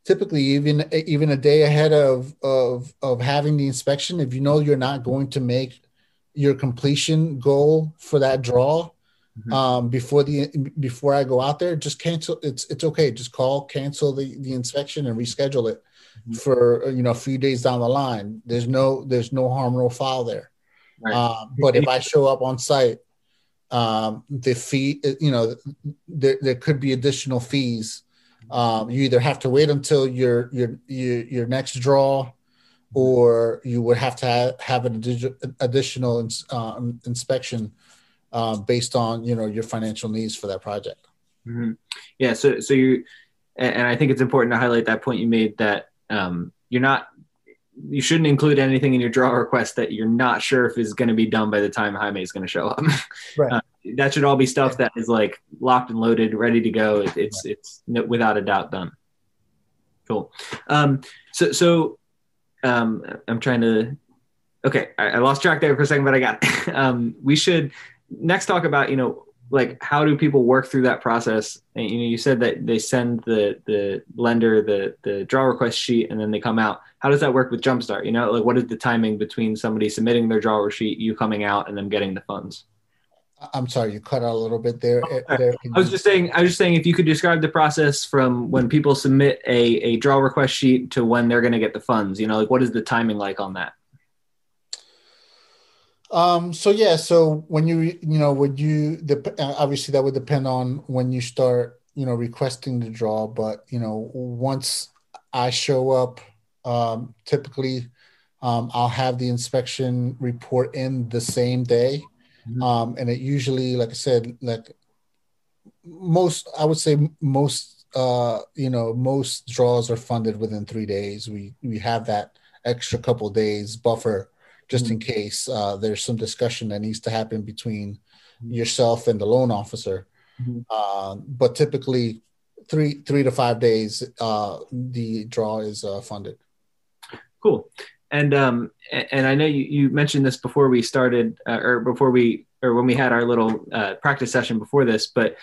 typically 0.06 0.41
even 0.41 0.86
even 0.93 1.32
a 1.32 1.38
day 1.38 1.63
ahead 1.63 1.93
of 1.93 2.34
of 2.43 2.93
of 3.02 3.21
having 3.21 3.58
the 3.58 3.67
inspection 3.67 4.19
if 4.19 4.34
you 4.34 4.41
know 4.41 4.60
you're 4.60 4.78
not 4.78 5.04
going 5.04 5.30
to 5.30 5.39
make 5.39 5.82
your 6.34 6.54
completion 6.54 7.39
goal 7.39 7.93
for 7.98 8.19
that 8.19 8.41
draw 8.41 8.89
mm-hmm. 9.39 9.54
um, 9.54 9.89
before 9.89 10.24
the 10.24 10.48
before 10.80 11.13
I 11.13 11.24
go 11.24 11.41
out 11.41 11.60
there 11.60 11.76
just 11.76 12.00
cancel 12.00 12.39
it's 12.43 12.65
it's 12.65 12.84
okay 12.84 13.12
just 13.12 13.32
call 13.32 13.65
cancel 13.65 14.13
the 14.13 14.36
the 14.39 14.54
inspection 14.54 15.08
and 15.08 15.17
reschedule 15.17 15.71
it 15.71 15.84
mm-hmm. 16.21 16.34
for 16.34 16.89
you 16.89 17.04
know 17.04 17.12
a 17.12 17.15
few 17.15 17.38
days 17.38 17.63
down 17.63 17.80
the 17.80 17.89
line 17.89 18.41
there's 18.45 18.67
no 18.67 19.04
there's 19.06 19.32
no 19.32 19.50
harm 19.50 19.74
no 19.76 19.89
foul 19.89 20.24
there 20.24 20.52
right. 21.02 21.15
uh, 21.15 21.45
but 21.60 21.76
if 21.76 21.88
I 21.88 22.00
show 22.00 22.26
up 22.26 22.41
on 22.41 22.60
site 22.60 23.00
um, 23.71 24.23
the 24.30 24.54
fee 24.54 25.01
you 25.19 25.32
know 25.32 25.56
there, 26.08 26.38
there 26.41 26.56
could 26.56 26.80
be 26.80 26.93
additional 26.93 27.39
fees 27.39 28.04
um, 28.51 28.89
you 28.89 29.04
either 29.04 29.19
have 29.19 29.39
to 29.39 29.49
wait 29.49 29.69
until 29.69 30.08
your 30.08 30.49
your 30.51 30.80
your, 30.88 31.23
your 31.23 31.47
next 31.47 31.73
draw, 31.80 32.32
or 32.93 33.62
you 33.63 33.82
would 33.82 33.97
have 33.97 34.15
to 34.17 34.25
have, 34.25 34.62
have 34.62 34.86
an 34.86 35.04
additional 35.60 36.30
uh, 36.49 36.82
inspection 37.06 37.71
uh, 38.32 38.58
based 38.58 38.95
on 38.95 39.23
you 39.23 39.36
know 39.36 39.45
your 39.45 39.63
financial 39.63 40.10
needs 40.10 40.36
for 40.36 40.47
that 40.47 40.62
project. 40.62 41.08
Mm-hmm. 41.47 41.71
Yeah. 42.19 42.34
So 42.34 42.60
so 42.60 42.73
you, 42.73 43.04
and 43.56 43.88
I 43.88 43.95
think 43.95 44.12
it's 44.12 44.21
important 44.21 44.54
to 44.54 44.58
highlight 44.58 44.86
that 44.86 45.01
point 45.01 45.19
you 45.19 45.28
made 45.28 45.58
that 45.58 45.89
um, 46.10 46.51
you're 46.69 46.82
not 46.82 47.08
you 47.90 48.02
shouldn't 48.02 48.28
include 48.28 48.60
anything 48.60 48.94
in 48.94 49.02
your 49.02 49.10
draw 49.10 49.32
request 49.32 49.76
that 49.76 49.92
you're 49.92 50.08
not 50.08 50.42
sure 50.42 50.66
if 50.66 50.78
is 50.78 50.94
going 50.94 51.10
to 51.10 51.14
be 51.14 51.26
done 51.26 51.52
by 51.52 51.60
the 51.60 51.70
time 51.70 51.94
Jaime 51.94 52.22
is 52.22 52.32
going 52.32 52.46
to 52.46 52.50
show 52.50 52.68
up. 52.68 52.84
Right. 53.38 53.52
Uh, 53.52 53.62
that 53.96 54.14
should 54.14 54.24
all 54.24 54.38
be 54.38 54.46
stuff 54.46 54.78
that 54.78 54.94
is 54.96 55.08
like 55.08 55.42
locked 55.60 55.90
and 55.90 56.00
loaded, 56.00 56.34
ready 56.34 56.62
to 56.62 56.70
go. 56.70 57.02
It, 57.02 57.18
it's 57.18 57.46
right. 57.46 57.58
it's 57.58 57.82
without 57.86 58.38
a 58.38 58.42
doubt 58.42 58.72
done. 58.72 58.92
Cool. 60.08 60.32
Um, 60.68 61.02
so 61.34 61.52
so 61.52 62.00
um, 62.64 63.04
I'm 63.28 63.40
trying 63.40 63.62
to. 63.62 63.98
Okay, 64.64 64.90
I, 64.98 65.10
I, 65.10 65.18
lost 65.18 65.42
track 65.42 65.62
there 65.62 65.76
for 65.76 65.84
a 65.84 65.86
second, 65.86 66.06
but 66.06 66.16
I 66.16 66.20
got. 66.20 66.40
It. 66.42 66.70
um, 66.76 67.16
we 67.22 67.36
should 67.36 67.72
next 68.10 68.46
talk 68.46 68.64
about 68.64 68.90
you 68.90 68.96
know 68.96 69.25
like 69.49 69.81
how 69.81 70.03
do 70.03 70.17
people 70.17 70.43
work 70.43 70.67
through 70.67 70.84
that 70.84 71.01
process? 71.01 71.60
And, 71.75 71.89
you 71.89 71.97
know 71.97 72.05
you 72.05 72.17
said 72.17 72.39
that 72.41 72.65
they 72.65 72.79
send 72.79 73.23
the 73.25 73.60
the 73.65 74.03
lender 74.15 74.62
the 74.62 74.95
the 75.03 75.25
draw 75.25 75.43
request 75.43 75.77
sheet 75.77 76.10
and 76.10 76.19
then 76.19 76.31
they 76.31 76.39
come 76.39 76.60
out. 76.60 76.81
How 76.99 77.10
does 77.10 77.19
that 77.19 77.34
work 77.34 77.51
with 77.51 77.62
jumpstart? 77.62 78.05
You 78.05 78.12
know 78.12 78.31
like 78.31 78.43
what 78.43 78.58
is 78.58 78.65
the 78.67 78.77
timing 78.77 79.17
between 79.17 79.55
somebody 79.55 79.89
submitting 79.89 80.27
their 80.29 80.39
draw 80.39 80.67
sheet 80.69 80.97
you 80.97 81.15
coming 81.15 81.43
out 81.43 81.69
and 81.69 81.77
them 81.77 81.89
getting 81.89 82.13
the 82.13 82.21
funds? 82.21 82.65
I'm 83.53 83.67
sorry 83.67 83.93
you 83.93 83.99
cut 83.99 84.23
out 84.23 84.34
a 84.34 84.38
little 84.38 84.60
bit 84.60 84.79
there, 84.79 85.01
there. 85.38 85.53
i 85.75 85.77
was 85.77 85.89
just 85.89 86.03
saying 86.03 86.31
i 86.34 86.41
was 86.41 86.51
just 86.51 86.58
saying 86.58 86.75
if 86.75 86.86
you 86.86 86.93
could 86.93 87.05
describe 87.05 87.41
the 87.41 87.49
process 87.49 88.05
from 88.05 88.49
when 88.49 88.69
people 88.69 88.95
submit 88.95 89.41
a, 89.45 89.60
a 89.60 89.97
draw 89.97 90.17
request 90.17 90.55
sheet 90.55 90.91
to 90.91 91.03
when 91.03 91.27
they're 91.27 91.41
going 91.41 91.51
to 91.51 91.60
get 91.60 91.73
the 91.73 91.79
funds 91.79 92.19
you 92.19 92.27
know 92.27 92.38
like 92.38 92.49
what 92.49 92.63
is 92.63 92.71
the 92.71 92.81
timing 92.81 93.17
like 93.17 93.41
on 93.41 93.53
that 93.53 93.73
um, 96.15 96.54
so 96.54 96.71
yeah, 96.71 96.95
so 96.95 97.43
when 97.49 97.67
you 97.67 97.82
you 97.82 98.17
know 98.17 98.32
would 98.32 98.58
you 98.58 98.95
the 98.95 99.36
obviously 99.38 99.91
that 99.91 100.04
would 100.04 100.13
depend 100.13 100.47
on 100.47 100.78
when 100.88 101.12
you 101.12 101.19
start 101.19 101.82
you 101.93 102.06
know 102.06 102.13
requesting 102.13 102.80
the 102.80 102.89
draw, 102.89 103.28
but 103.28 103.65
you 103.67 103.80
know 103.80 104.10
once 104.13 104.93
I 105.34 105.49
show 105.49 105.91
up, 105.91 106.21
um, 106.63 107.13
typically 107.25 107.89
um, 108.41 108.71
I'll 108.73 108.88
have 108.88 109.17
the 109.17 109.28
inspection 109.28 110.15
report 110.21 110.73
in 110.73 111.10
the 111.10 111.19
same 111.19 111.65
day, 111.65 112.01
mm-hmm. 112.47 112.63
um, 112.63 112.95
and 112.97 113.10
it 113.10 113.19
usually, 113.19 113.75
like 113.75 113.89
I 113.89 113.93
said, 113.93 114.38
like 114.41 114.71
most 115.84 116.47
I 116.58 116.63
would 116.63 116.78
say 116.78 117.10
most 117.19 117.88
uh, 117.93 118.39
you 118.54 118.69
know 118.69 118.93
most 118.93 119.47
draws 119.47 119.91
are 119.91 119.97
funded 119.97 120.39
within 120.39 120.65
three 120.65 120.86
days. 120.86 121.28
We 121.28 121.56
we 121.62 121.78
have 121.80 122.06
that 122.06 122.39
extra 122.63 122.99
couple 122.99 123.30
days 123.30 123.75
buffer 123.75 124.30
just 124.67 124.86
mm-hmm. 124.86 124.93
in 124.93 124.99
case 124.99 125.47
uh, 125.47 125.78
there's 125.78 126.04
some 126.04 126.15
discussion 126.15 126.69
that 126.69 126.82
needs 126.82 126.99
to 127.01 127.10
happen 127.10 127.41
between 127.41 127.93
mm-hmm. 127.93 128.54
yourself 128.54 129.08
and 129.08 129.19
the 129.19 129.25
loan 129.25 129.51
officer. 129.51 130.08
Mm-hmm. 130.41 130.62
Uh, 130.69 131.15
but 131.15 131.56
typically, 131.56 132.21
three 132.69 133.01
three 133.06 133.23
to 133.23 133.32
five 133.32 133.60
days, 133.60 134.04
uh, 134.19 134.60
the 134.71 135.25
draw 135.25 135.60
is 135.60 135.84
uh, 135.84 136.01
funded. 136.01 136.38
Cool. 137.41 137.69
And 138.12 138.34
um, 138.34 138.71
and 138.91 139.25
I 139.28 139.36
know 139.36 139.45
you, 139.45 139.63
you 139.63 139.89
mentioned 139.89 140.25
this 140.25 140.38
before 140.38 140.69
we 140.69 140.82
started, 140.82 141.39
uh, 141.47 141.60
or 141.62 141.80
before 141.80 142.12
we, 142.12 142.47
or 142.62 142.73
when 142.73 142.86
we 142.86 142.93
had 142.95 143.12
our 143.12 143.25
little 143.25 143.65
uh, 143.71 143.95
practice 143.95 144.32
session 144.32 144.60
before 144.60 144.86
this, 144.86 145.08
but 145.08 145.36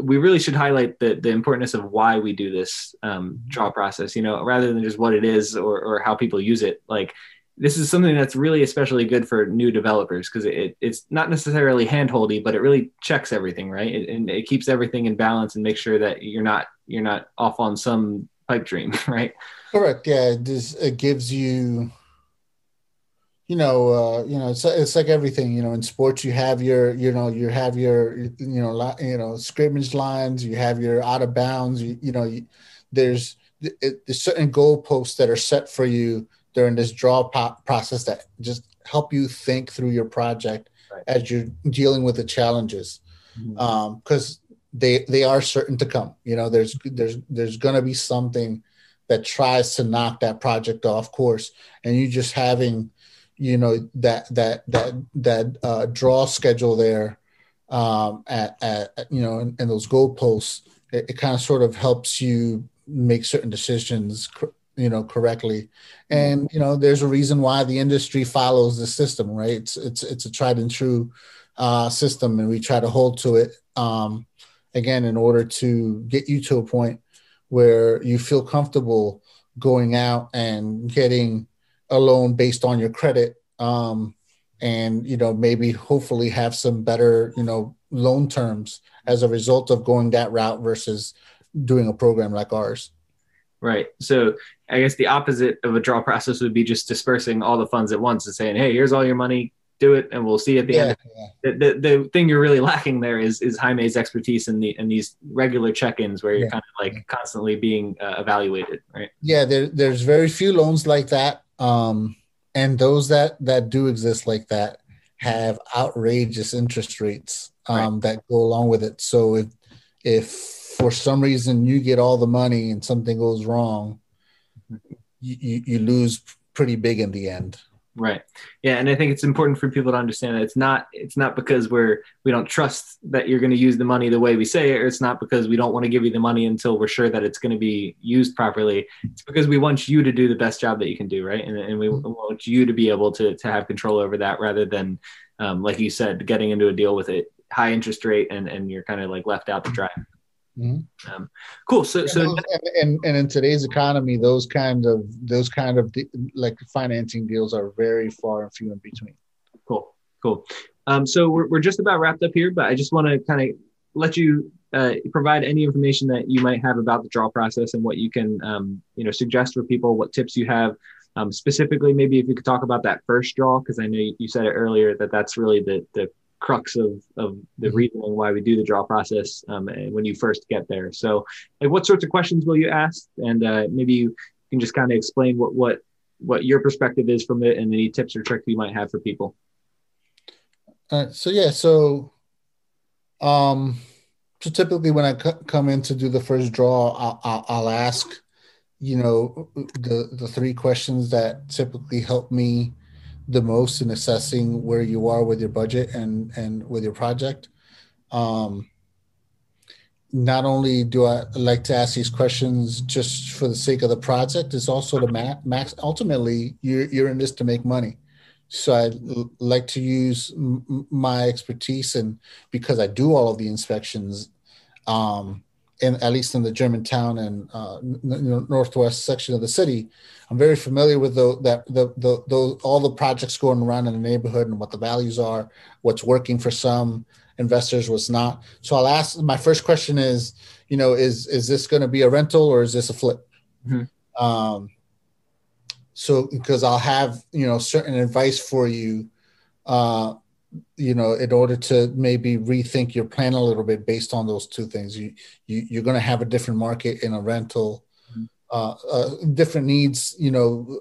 we 0.00 0.18
really 0.18 0.38
should 0.38 0.54
highlight 0.54 0.98
the 1.00 1.14
the 1.14 1.30
importance 1.30 1.74
of 1.74 1.90
why 1.90 2.18
we 2.18 2.32
do 2.32 2.52
this 2.52 2.94
um, 3.02 3.40
draw 3.48 3.70
process. 3.70 4.14
You 4.14 4.22
know, 4.22 4.44
rather 4.44 4.72
than 4.72 4.82
just 4.82 4.98
what 4.98 5.14
it 5.14 5.24
is 5.24 5.56
or 5.56 5.80
or 5.80 5.98
how 6.00 6.14
people 6.14 6.40
use 6.40 6.62
it. 6.62 6.82
Like 6.88 7.12
this 7.56 7.78
is 7.78 7.88
something 7.88 8.16
that's 8.16 8.34
really 8.34 8.62
especially 8.62 9.04
good 9.04 9.28
for 9.28 9.46
new 9.46 9.70
developers 9.70 10.28
because 10.28 10.44
it, 10.44 10.76
it's 10.80 11.06
not 11.10 11.30
necessarily 11.30 11.86
handholdy, 11.86 12.42
but 12.42 12.54
it 12.54 12.60
really 12.60 12.90
checks 13.00 13.32
everything, 13.32 13.70
right? 13.70 13.94
It, 13.94 14.08
and 14.08 14.28
it 14.28 14.46
keeps 14.46 14.68
everything 14.68 15.06
in 15.06 15.14
balance 15.14 15.54
and 15.54 15.62
make 15.62 15.76
sure 15.76 15.98
that 15.98 16.22
you're 16.22 16.42
not 16.42 16.66
you're 16.86 17.02
not 17.02 17.28
off 17.38 17.60
on 17.60 17.76
some 17.76 18.28
pipe 18.48 18.64
dream, 18.64 18.92
right? 19.08 19.34
Correct. 19.70 20.06
Yeah, 20.06 20.34
this 20.38 20.74
it 20.74 20.96
gives 20.96 21.32
you, 21.32 21.92
you 23.46 23.56
know, 23.56 23.88
uh, 23.88 24.24
you 24.24 24.38
know, 24.38 24.50
it's 24.50 24.64
it's 24.64 24.96
like 24.96 25.06
everything. 25.06 25.52
You 25.52 25.62
know, 25.62 25.72
in 25.74 25.82
sports, 25.82 26.24
you 26.24 26.32
have 26.32 26.60
your, 26.60 26.92
you 26.92 27.12
know, 27.12 27.28
you 27.28 27.48
have 27.48 27.76
your, 27.76 28.16
you 28.18 28.32
know, 28.38 28.94
you 29.00 29.16
know, 29.16 29.36
scrimmage 29.36 29.94
lines. 29.94 30.44
You 30.44 30.56
have 30.56 30.80
your 30.80 31.04
out 31.04 31.22
of 31.22 31.34
bounds. 31.34 31.80
You, 31.80 31.98
you 32.02 32.10
know, 32.10 32.24
you, 32.24 32.46
there's 32.90 33.36
it, 33.62 34.04
there's 34.06 34.22
certain 34.22 34.50
goalposts 34.50 35.16
that 35.18 35.30
are 35.30 35.36
set 35.36 35.68
for 35.68 35.84
you 35.84 36.26
during 36.54 36.74
this 36.74 36.92
draw 36.92 37.24
po- 37.24 37.56
process 37.66 38.04
that 38.04 38.26
just 38.40 38.76
help 38.86 39.12
you 39.12 39.28
think 39.28 39.70
through 39.70 39.90
your 39.90 40.04
project 40.04 40.70
right. 40.90 41.02
as 41.06 41.30
you're 41.30 41.46
dealing 41.68 42.04
with 42.04 42.16
the 42.16 42.24
challenges 42.24 43.00
because 43.34 43.46
mm-hmm. 43.46 43.58
um, 43.58 44.58
they 44.72 45.04
they 45.08 45.24
are 45.24 45.40
certain 45.40 45.76
to 45.76 45.86
come 45.86 46.14
you 46.24 46.36
know 46.36 46.48
there's 46.48 46.76
there's 46.84 47.18
there's 47.28 47.56
going 47.56 47.74
to 47.74 47.82
be 47.82 47.94
something 47.94 48.62
that 49.08 49.24
tries 49.24 49.76
to 49.76 49.84
knock 49.84 50.20
that 50.20 50.40
project 50.40 50.86
off 50.86 51.12
course 51.12 51.52
and 51.84 51.96
you 51.96 52.08
just 52.08 52.32
having 52.32 52.90
you 53.36 53.56
know 53.56 53.88
that 53.94 54.32
that 54.34 54.64
that 54.68 54.94
that 55.14 55.56
uh, 55.62 55.86
draw 55.86 56.24
schedule 56.24 56.76
there 56.76 57.18
um, 57.70 58.22
at, 58.26 58.56
at 58.62 58.90
you 59.10 59.22
know 59.22 59.40
in, 59.40 59.56
in 59.58 59.68
those 59.68 59.86
goalposts 59.86 60.62
it, 60.92 61.06
it 61.08 61.18
kind 61.18 61.34
of 61.34 61.40
sort 61.40 61.62
of 61.62 61.74
helps 61.74 62.20
you 62.20 62.68
make 62.86 63.24
certain 63.24 63.50
decisions 63.50 64.28
you 64.76 64.88
know 64.88 65.04
correctly. 65.04 65.68
And 66.10 66.48
you 66.52 66.60
know 66.60 66.76
there's 66.76 67.02
a 67.02 67.08
reason 67.08 67.40
why 67.40 67.64
the 67.64 67.78
industry 67.78 68.24
follows 68.24 68.78
the 68.78 68.86
system 68.86 69.30
right? 69.30 69.50
It's 69.50 69.76
it's 69.76 70.02
it's 70.02 70.26
a 70.26 70.30
tried 70.30 70.58
and 70.58 70.70
true 70.70 71.12
uh, 71.56 71.88
system 71.88 72.38
and 72.38 72.48
we 72.48 72.60
try 72.60 72.80
to 72.80 72.88
hold 72.88 73.18
to 73.18 73.36
it 73.36 73.54
um, 73.76 74.26
again 74.74 75.04
in 75.04 75.16
order 75.16 75.44
to 75.44 76.02
get 76.08 76.28
you 76.28 76.40
to 76.42 76.58
a 76.58 76.64
point 76.64 77.00
where 77.48 78.02
you 78.02 78.18
feel 78.18 78.42
comfortable 78.42 79.22
going 79.58 79.94
out 79.94 80.30
and 80.34 80.92
getting 80.92 81.46
a 81.90 81.98
loan 81.98 82.34
based 82.34 82.64
on 82.64 82.78
your 82.78 82.90
credit 82.90 83.36
um, 83.58 84.14
and 84.60 85.06
you 85.06 85.16
know 85.16 85.32
maybe 85.32 85.70
hopefully 85.70 86.28
have 86.28 86.54
some 86.54 86.82
better 86.82 87.32
you 87.36 87.42
know 87.42 87.76
loan 87.90 88.28
terms 88.28 88.80
as 89.06 89.22
a 89.22 89.28
result 89.28 89.70
of 89.70 89.84
going 89.84 90.10
that 90.10 90.32
route 90.32 90.60
versus 90.60 91.14
doing 91.64 91.86
a 91.86 91.92
program 91.92 92.32
like 92.32 92.52
ours 92.52 92.90
right 93.64 93.88
so 94.00 94.34
i 94.70 94.80
guess 94.80 94.94
the 94.96 95.06
opposite 95.06 95.58
of 95.64 95.74
a 95.74 95.80
draw 95.80 96.02
process 96.02 96.40
would 96.40 96.54
be 96.54 96.64
just 96.64 96.86
dispersing 96.86 97.42
all 97.42 97.56
the 97.56 97.66
funds 97.66 97.92
at 97.92 98.00
once 98.00 98.26
and 98.26 98.34
saying 98.34 98.56
hey 98.56 98.72
here's 98.72 98.92
all 98.92 99.04
your 99.04 99.14
money 99.14 99.52
do 99.80 99.94
it 99.94 100.08
and 100.12 100.24
we'll 100.24 100.38
see 100.38 100.58
at 100.58 100.68
the 100.68 100.74
yeah, 100.74 100.84
end 100.84 100.96
yeah. 101.16 101.26
The, 101.42 101.52
the, 101.52 101.80
the 101.80 102.08
thing 102.10 102.28
you're 102.28 102.40
really 102.40 102.60
lacking 102.60 103.00
there 103.00 103.18
is 103.18 103.42
is 103.42 103.58
Jaime's 103.58 103.96
expertise 103.96 104.46
in 104.46 104.60
the 104.60 104.78
in 104.78 104.86
these 104.86 105.16
regular 105.32 105.72
check-ins 105.72 106.22
where 106.22 106.34
you're 106.34 106.44
yeah. 106.44 106.50
kind 106.50 106.62
of 106.62 106.84
like 106.84 107.06
constantly 107.08 107.56
being 107.56 107.96
uh, 108.00 108.14
evaluated 108.18 108.82
right 108.94 109.10
yeah 109.20 109.44
there, 109.44 109.66
there's 109.66 110.02
very 110.02 110.28
few 110.28 110.52
loans 110.52 110.86
like 110.86 111.08
that 111.08 111.42
um 111.58 112.14
and 112.54 112.78
those 112.78 113.08
that 113.08 113.36
that 113.44 113.68
do 113.68 113.88
exist 113.88 114.26
like 114.26 114.46
that 114.48 114.80
have 115.16 115.58
outrageous 115.76 116.54
interest 116.54 117.00
rates 117.00 117.52
um, 117.66 117.94
right. 117.94 118.02
that 118.02 118.28
go 118.28 118.36
along 118.36 118.68
with 118.68 118.82
it. 118.82 119.00
So 119.00 119.36
if 119.36 119.46
if 120.04 120.63
for 120.76 120.90
some 120.90 121.20
reason 121.20 121.66
you 121.66 121.80
get 121.80 121.98
all 121.98 122.16
the 122.16 122.26
money 122.26 122.70
and 122.70 122.84
something 122.84 123.18
goes 123.18 123.44
wrong, 123.44 124.00
you, 125.20 125.62
you 125.64 125.78
lose 125.78 126.20
pretty 126.54 126.76
big 126.76 127.00
in 127.00 127.10
the 127.10 127.28
end. 127.28 127.60
Right. 127.96 128.22
Yeah, 128.62 128.76
and 128.76 128.88
I 128.88 128.96
think 128.96 129.12
it's 129.12 129.22
important 129.22 129.58
for 129.58 129.70
people 129.70 129.92
to 129.92 129.98
understand 129.98 130.36
that 130.36 130.42
it's 130.42 130.56
not 130.56 130.88
it's 130.92 131.16
not 131.16 131.36
because 131.36 131.70
we're 131.70 132.02
we 132.24 132.32
don't 132.32 132.46
trust 132.46 132.98
that 133.12 133.28
you're 133.28 133.38
going 133.38 133.52
to 133.52 133.56
use 133.56 133.78
the 133.78 133.84
money 133.84 134.08
the 134.08 134.18
way 134.18 134.34
we 134.34 134.44
say 134.44 134.72
it, 134.72 134.80
or 134.80 134.86
it's 134.86 135.00
not 135.00 135.20
because 135.20 135.46
we 135.46 135.54
don't 135.54 135.72
want 135.72 135.84
to 135.84 135.88
give 135.88 136.04
you 136.04 136.10
the 136.10 136.18
money 136.18 136.46
until 136.46 136.76
we're 136.76 136.88
sure 136.88 137.08
that 137.08 137.22
it's 137.22 137.38
going 137.38 137.52
to 137.52 137.58
be 137.58 137.94
used 138.00 138.34
properly. 138.34 138.88
It's 139.04 139.22
because 139.22 139.46
we 139.46 139.58
want 139.58 139.86
you 139.86 140.02
to 140.02 140.10
do 140.10 140.26
the 140.26 140.34
best 140.34 140.60
job 140.60 140.80
that 140.80 140.88
you 140.88 140.96
can 140.96 141.06
do, 141.06 141.24
right? 141.24 141.44
And, 141.44 141.56
and 141.56 141.78
we 141.78 141.86
mm-hmm. 141.86 142.08
want 142.10 142.48
you 142.48 142.66
to 142.66 142.72
be 142.72 142.88
able 142.88 143.12
to 143.12 143.36
to 143.36 143.52
have 143.52 143.68
control 143.68 144.00
over 144.00 144.18
that 144.18 144.40
rather 144.40 144.64
than, 144.64 144.98
um, 145.38 145.62
like 145.62 145.78
you 145.78 145.90
said, 145.90 146.26
getting 146.26 146.50
into 146.50 146.66
a 146.66 146.72
deal 146.72 146.96
with 146.96 147.08
a 147.10 147.24
high 147.52 147.72
interest 147.72 148.04
rate 148.04 148.26
and 148.32 148.48
and 148.48 148.72
you're 148.72 148.82
kind 148.82 149.02
of 149.02 149.10
like 149.10 149.24
left 149.24 149.48
out 149.48 149.64
to 149.66 149.70
dry. 149.70 149.90
Mm-hmm. 150.58 151.12
Um, 151.12 151.30
cool. 151.68 151.84
So, 151.84 152.00
and 152.00 152.10
so, 152.10 152.20
those, 152.20 152.36
and, 152.80 152.98
and 153.04 153.16
in 153.16 153.28
today's 153.28 153.64
economy, 153.64 154.16
those 154.16 154.46
kind 154.46 154.86
of 154.86 155.04
those 155.26 155.48
kind 155.48 155.78
of 155.78 155.92
like 156.34 156.56
financing 156.72 157.26
deals 157.26 157.52
are 157.52 157.70
very 157.76 158.10
far 158.10 158.44
and 158.44 158.54
few 158.54 158.72
in 158.72 158.78
between. 158.78 159.14
Cool, 159.66 159.94
cool. 160.22 160.44
Um, 160.86 161.06
so 161.06 161.28
we're 161.28 161.48
we're 161.48 161.60
just 161.60 161.80
about 161.80 161.98
wrapped 161.98 162.22
up 162.22 162.30
here, 162.34 162.52
but 162.52 162.66
I 162.66 162.74
just 162.74 162.92
want 162.92 163.08
to 163.08 163.18
kind 163.18 163.40
of 163.40 163.56
let 163.94 164.16
you 164.16 164.52
uh, 164.72 164.94
provide 165.12 165.44
any 165.44 165.64
information 165.64 166.08
that 166.08 166.30
you 166.30 166.40
might 166.40 166.62
have 166.62 166.78
about 166.78 167.02
the 167.02 167.08
draw 167.08 167.28
process 167.28 167.74
and 167.74 167.82
what 167.82 167.96
you 167.96 168.10
can 168.10 168.38
um, 168.44 168.82
you 168.94 169.04
know 169.04 169.10
suggest 169.10 169.54
for 169.54 169.64
people, 169.64 169.96
what 169.96 170.12
tips 170.12 170.36
you 170.36 170.46
have. 170.46 170.76
Um, 171.16 171.30
specifically, 171.30 171.92
maybe 171.92 172.18
if 172.18 172.26
you 172.28 172.34
could 172.34 172.44
talk 172.44 172.62
about 172.62 172.82
that 172.84 173.00
first 173.06 173.36
draw, 173.36 173.58
because 173.58 173.78
I 173.78 173.86
know 173.86 173.98
you 174.18 174.28
said 174.28 174.46
it 174.46 174.50
earlier 174.50 174.96
that 174.98 175.10
that's 175.10 175.36
really 175.36 175.60
the 175.60 175.84
the 175.94 176.08
crux 176.44 176.76
of, 176.76 177.02
of 177.16 177.38
the 177.58 177.68
mm-hmm. 177.68 177.76
reasoning 177.76 178.14
why 178.14 178.30
we 178.30 178.42
do 178.42 178.54
the 178.54 178.62
draw 178.62 178.82
process 178.84 179.42
um, 179.48 179.66
when 179.94 180.04
you 180.04 180.14
first 180.14 180.46
get 180.50 180.68
there. 180.68 180.92
So, 180.92 181.24
like, 181.60 181.70
what 181.70 181.86
sorts 181.86 182.04
of 182.04 182.10
questions 182.10 182.44
will 182.44 182.56
you 182.56 182.68
ask? 182.68 183.08
And 183.16 183.42
uh, 183.42 183.64
maybe 183.70 183.94
you 183.94 184.14
can 184.50 184.60
just 184.60 184.74
kind 184.74 184.92
of 184.92 184.96
explain 184.96 185.38
what 185.38 185.54
what 185.54 185.78
what 186.18 186.44
your 186.44 186.60
perspective 186.60 187.08
is 187.08 187.24
from 187.24 187.42
it, 187.42 187.56
and 187.56 187.72
any 187.72 187.88
tips 187.88 188.14
or 188.14 188.22
tricks 188.22 188.44
you 188.46 188.58
might 188.58 188.74
have 188.74 188.90
for 188.90 189.00
people. 189.00 189.34
Uh, 190.90 191.08
so 191.10 191.30
yeah, 191.30 191.50
so 191.50 192.12
um, 193.22 193.76
so 194.42 194.50
typically 194.50 194.90
when 194.90 195.06
I 195.06 195.16
c- 195.16 195.44
come 195.46 195.70
in 195.70 195.80
to 195.82 195.94
do 195.94 196.10
the 196.10 196.20
first 196.20 196.52
draw, 196.52 196.90
I'll, 196.90 197.20
I'll, 197.24 197.44
I'll 197.48 197.68
ask, 197.70 198.06
you 198.80 198.96
know, 198.96 199.48
the 199.54 200.10
the 200.12 200.28
three 200.28 200.52
questions 200.52 201.08
that 201.10 201.48
typically 201.48 202.00
help 202.02 202.30
me 202.30 202.74
the 203.28 203.42
most 203.42 203.80
in 203.80 203.90
assessing 203.90 204.62
where 204.62 204.82
you 204.82 205.08
are 205.08 205.24
with 205.24 205.40
your 205.40 205.48
budget 205.48 205.94
and 205.94 206.30
and 206.36 206.68
with 206.68 206.82
your 206.84 206.92
project. 206.92 207.48
Um, 208.10 208.68
not 210.12 210.44
only 210.44 210.84
do 210.84 211.06
I 211.06 211.24
like 211.34 211.64
to 211.64 211.74
ask 211.74 211.94
these 211.96 212.08
questions 212.08 212.80
just 212.82 213.32
for 213.32 213.48
the 213.48 213.56
sake 213.56 213.82
of 213.82 213.88
the 213.88 213.96
project, 213.96 214.54
it's 214.54 214.68
also 214.68 215.00
to 215.00 215.08
ma- 215.08 215.40
max. 215.44 215.74
Ultimately, 215.82 216.54
you're 216.62 216.84
you're 216.86 217.08
in 217.08 217.18
this 217.18 217.32
to 217.32 217.44
make 217.44 217.64
money, 217.64 217.96
so 218.48 218.74
I 218.74 218.90
like 219.40 219.66
to 219.68 219.80
use 219.80 220.32
m- 220.36 220.86
my 220.90 221.24
expertise 221.28 221.96
and 221.96 222.18
because 222.52 222.78
I 222.78 222.86
do 222.86 223.14
all 223.14 223.28
of 223.28 223.38
the 223.38 223.48
inspections, 223.48 224.28
um, 224.86 225.42
in 225.80 225.96
at 225.96 226.12
least 226.12 226.36
in 226.36 226.44
the 226.44 226.52
Germantown 226.52 227.18
and 227.18 227.50
uh, 227.52 227.78
northwest 228.02 229.04
section 229.04 229.34
of 229.34 229.40
the 229.40 229.48
city, 229.48 229.88
I'm 230.30 230.38
very 230.38 230.56
familiar 230.56 230.98
with 230.98 231.14
the 231.14 231.38
that 231.42 231.66
the, 231.66 231.92
the 231.96 232.22
the 232.28 232.58
all 232.62 232.80
the 232.80 232.90
projects 232.90 233.36
going 233.36 233.60
around 233.60 233.86
in 233.86 233.92
the 233.92 234.08
neighborhood 234.08 234.46
and 234.46 234.58
what 234.58 234.70
the 234.70 234.78
values 234.78 235.18
are, 235.18 235.48
what's 235.82 236.02
working 236.02 236.38
for 236.38 236.50
some 236.50 237.04
investors, 237.38 237.90
what's 237.90 238.08
not. 238.08 238.42
So 238.62 238.76
I'll 238.76 238.88
ask. 238.88 239.20
My 239.20 239.36
first 239.36 239.64
question 239.64 239.98
is, 239.98 240.34
you 240.68 240.76
know, 240.76 240.94
is 240.94 241.26
is 241.26 241.46
this 241.46 241.66
going 241.66 241.82
to 241.82 241.88
be 241.88 242.02
a 242.02 242.08
rental 242.08 242.42
or 242.42 242.62
is 242.62 242.72
this 242.72 242.90
a 242.90 242.94
flip? 242.94 243.28
Mm-hmm. 243.66 244.24
Um, 244.24 244.70
so 245.94 246.28
because 246.30 246.62
I'll 246.64 246.78
have 246.78 247.22
you 247.32 247.46
know 247.46 247.58
certain 247.58 247.94
advice 247.94 248.38
for 248.38 248.66
you 248.66 249.08
uh, 249.64 250.14
you 250.76 250.94
know 250.94 251.14
in 251.14 251.32
order 251.32 251.56
to 251.56 251.92
maybe 251.96 252.36
rethink 252.36 252.94
your 252.94 253.06
plan 253.06 253.32
a 253.32 253.42
little 253.42 253.64
bit 253.64 253.86
based 253.86 254.12
on 254.12 254.26
those 254.26 254.46
two 254.46 254.66
things 254.66 254.98
you, 254.98 255.14
you 255.46 255.64
you're 255.70 255.82
going 255.82 255.94
to 255.94 256.00
have 256.00 256.20
a 256.20 256.26
different 256.26 256.58
market 256.58 257.02
in 257.02 257.14
a 257.14 257.20
rental. 257.20 257.84
Uh, 258.54 258.76
uh, 258.88 259.10
different 259.34 259.66
needs 259.66 260.14
you 260.16 260.30
know 260.30 260.78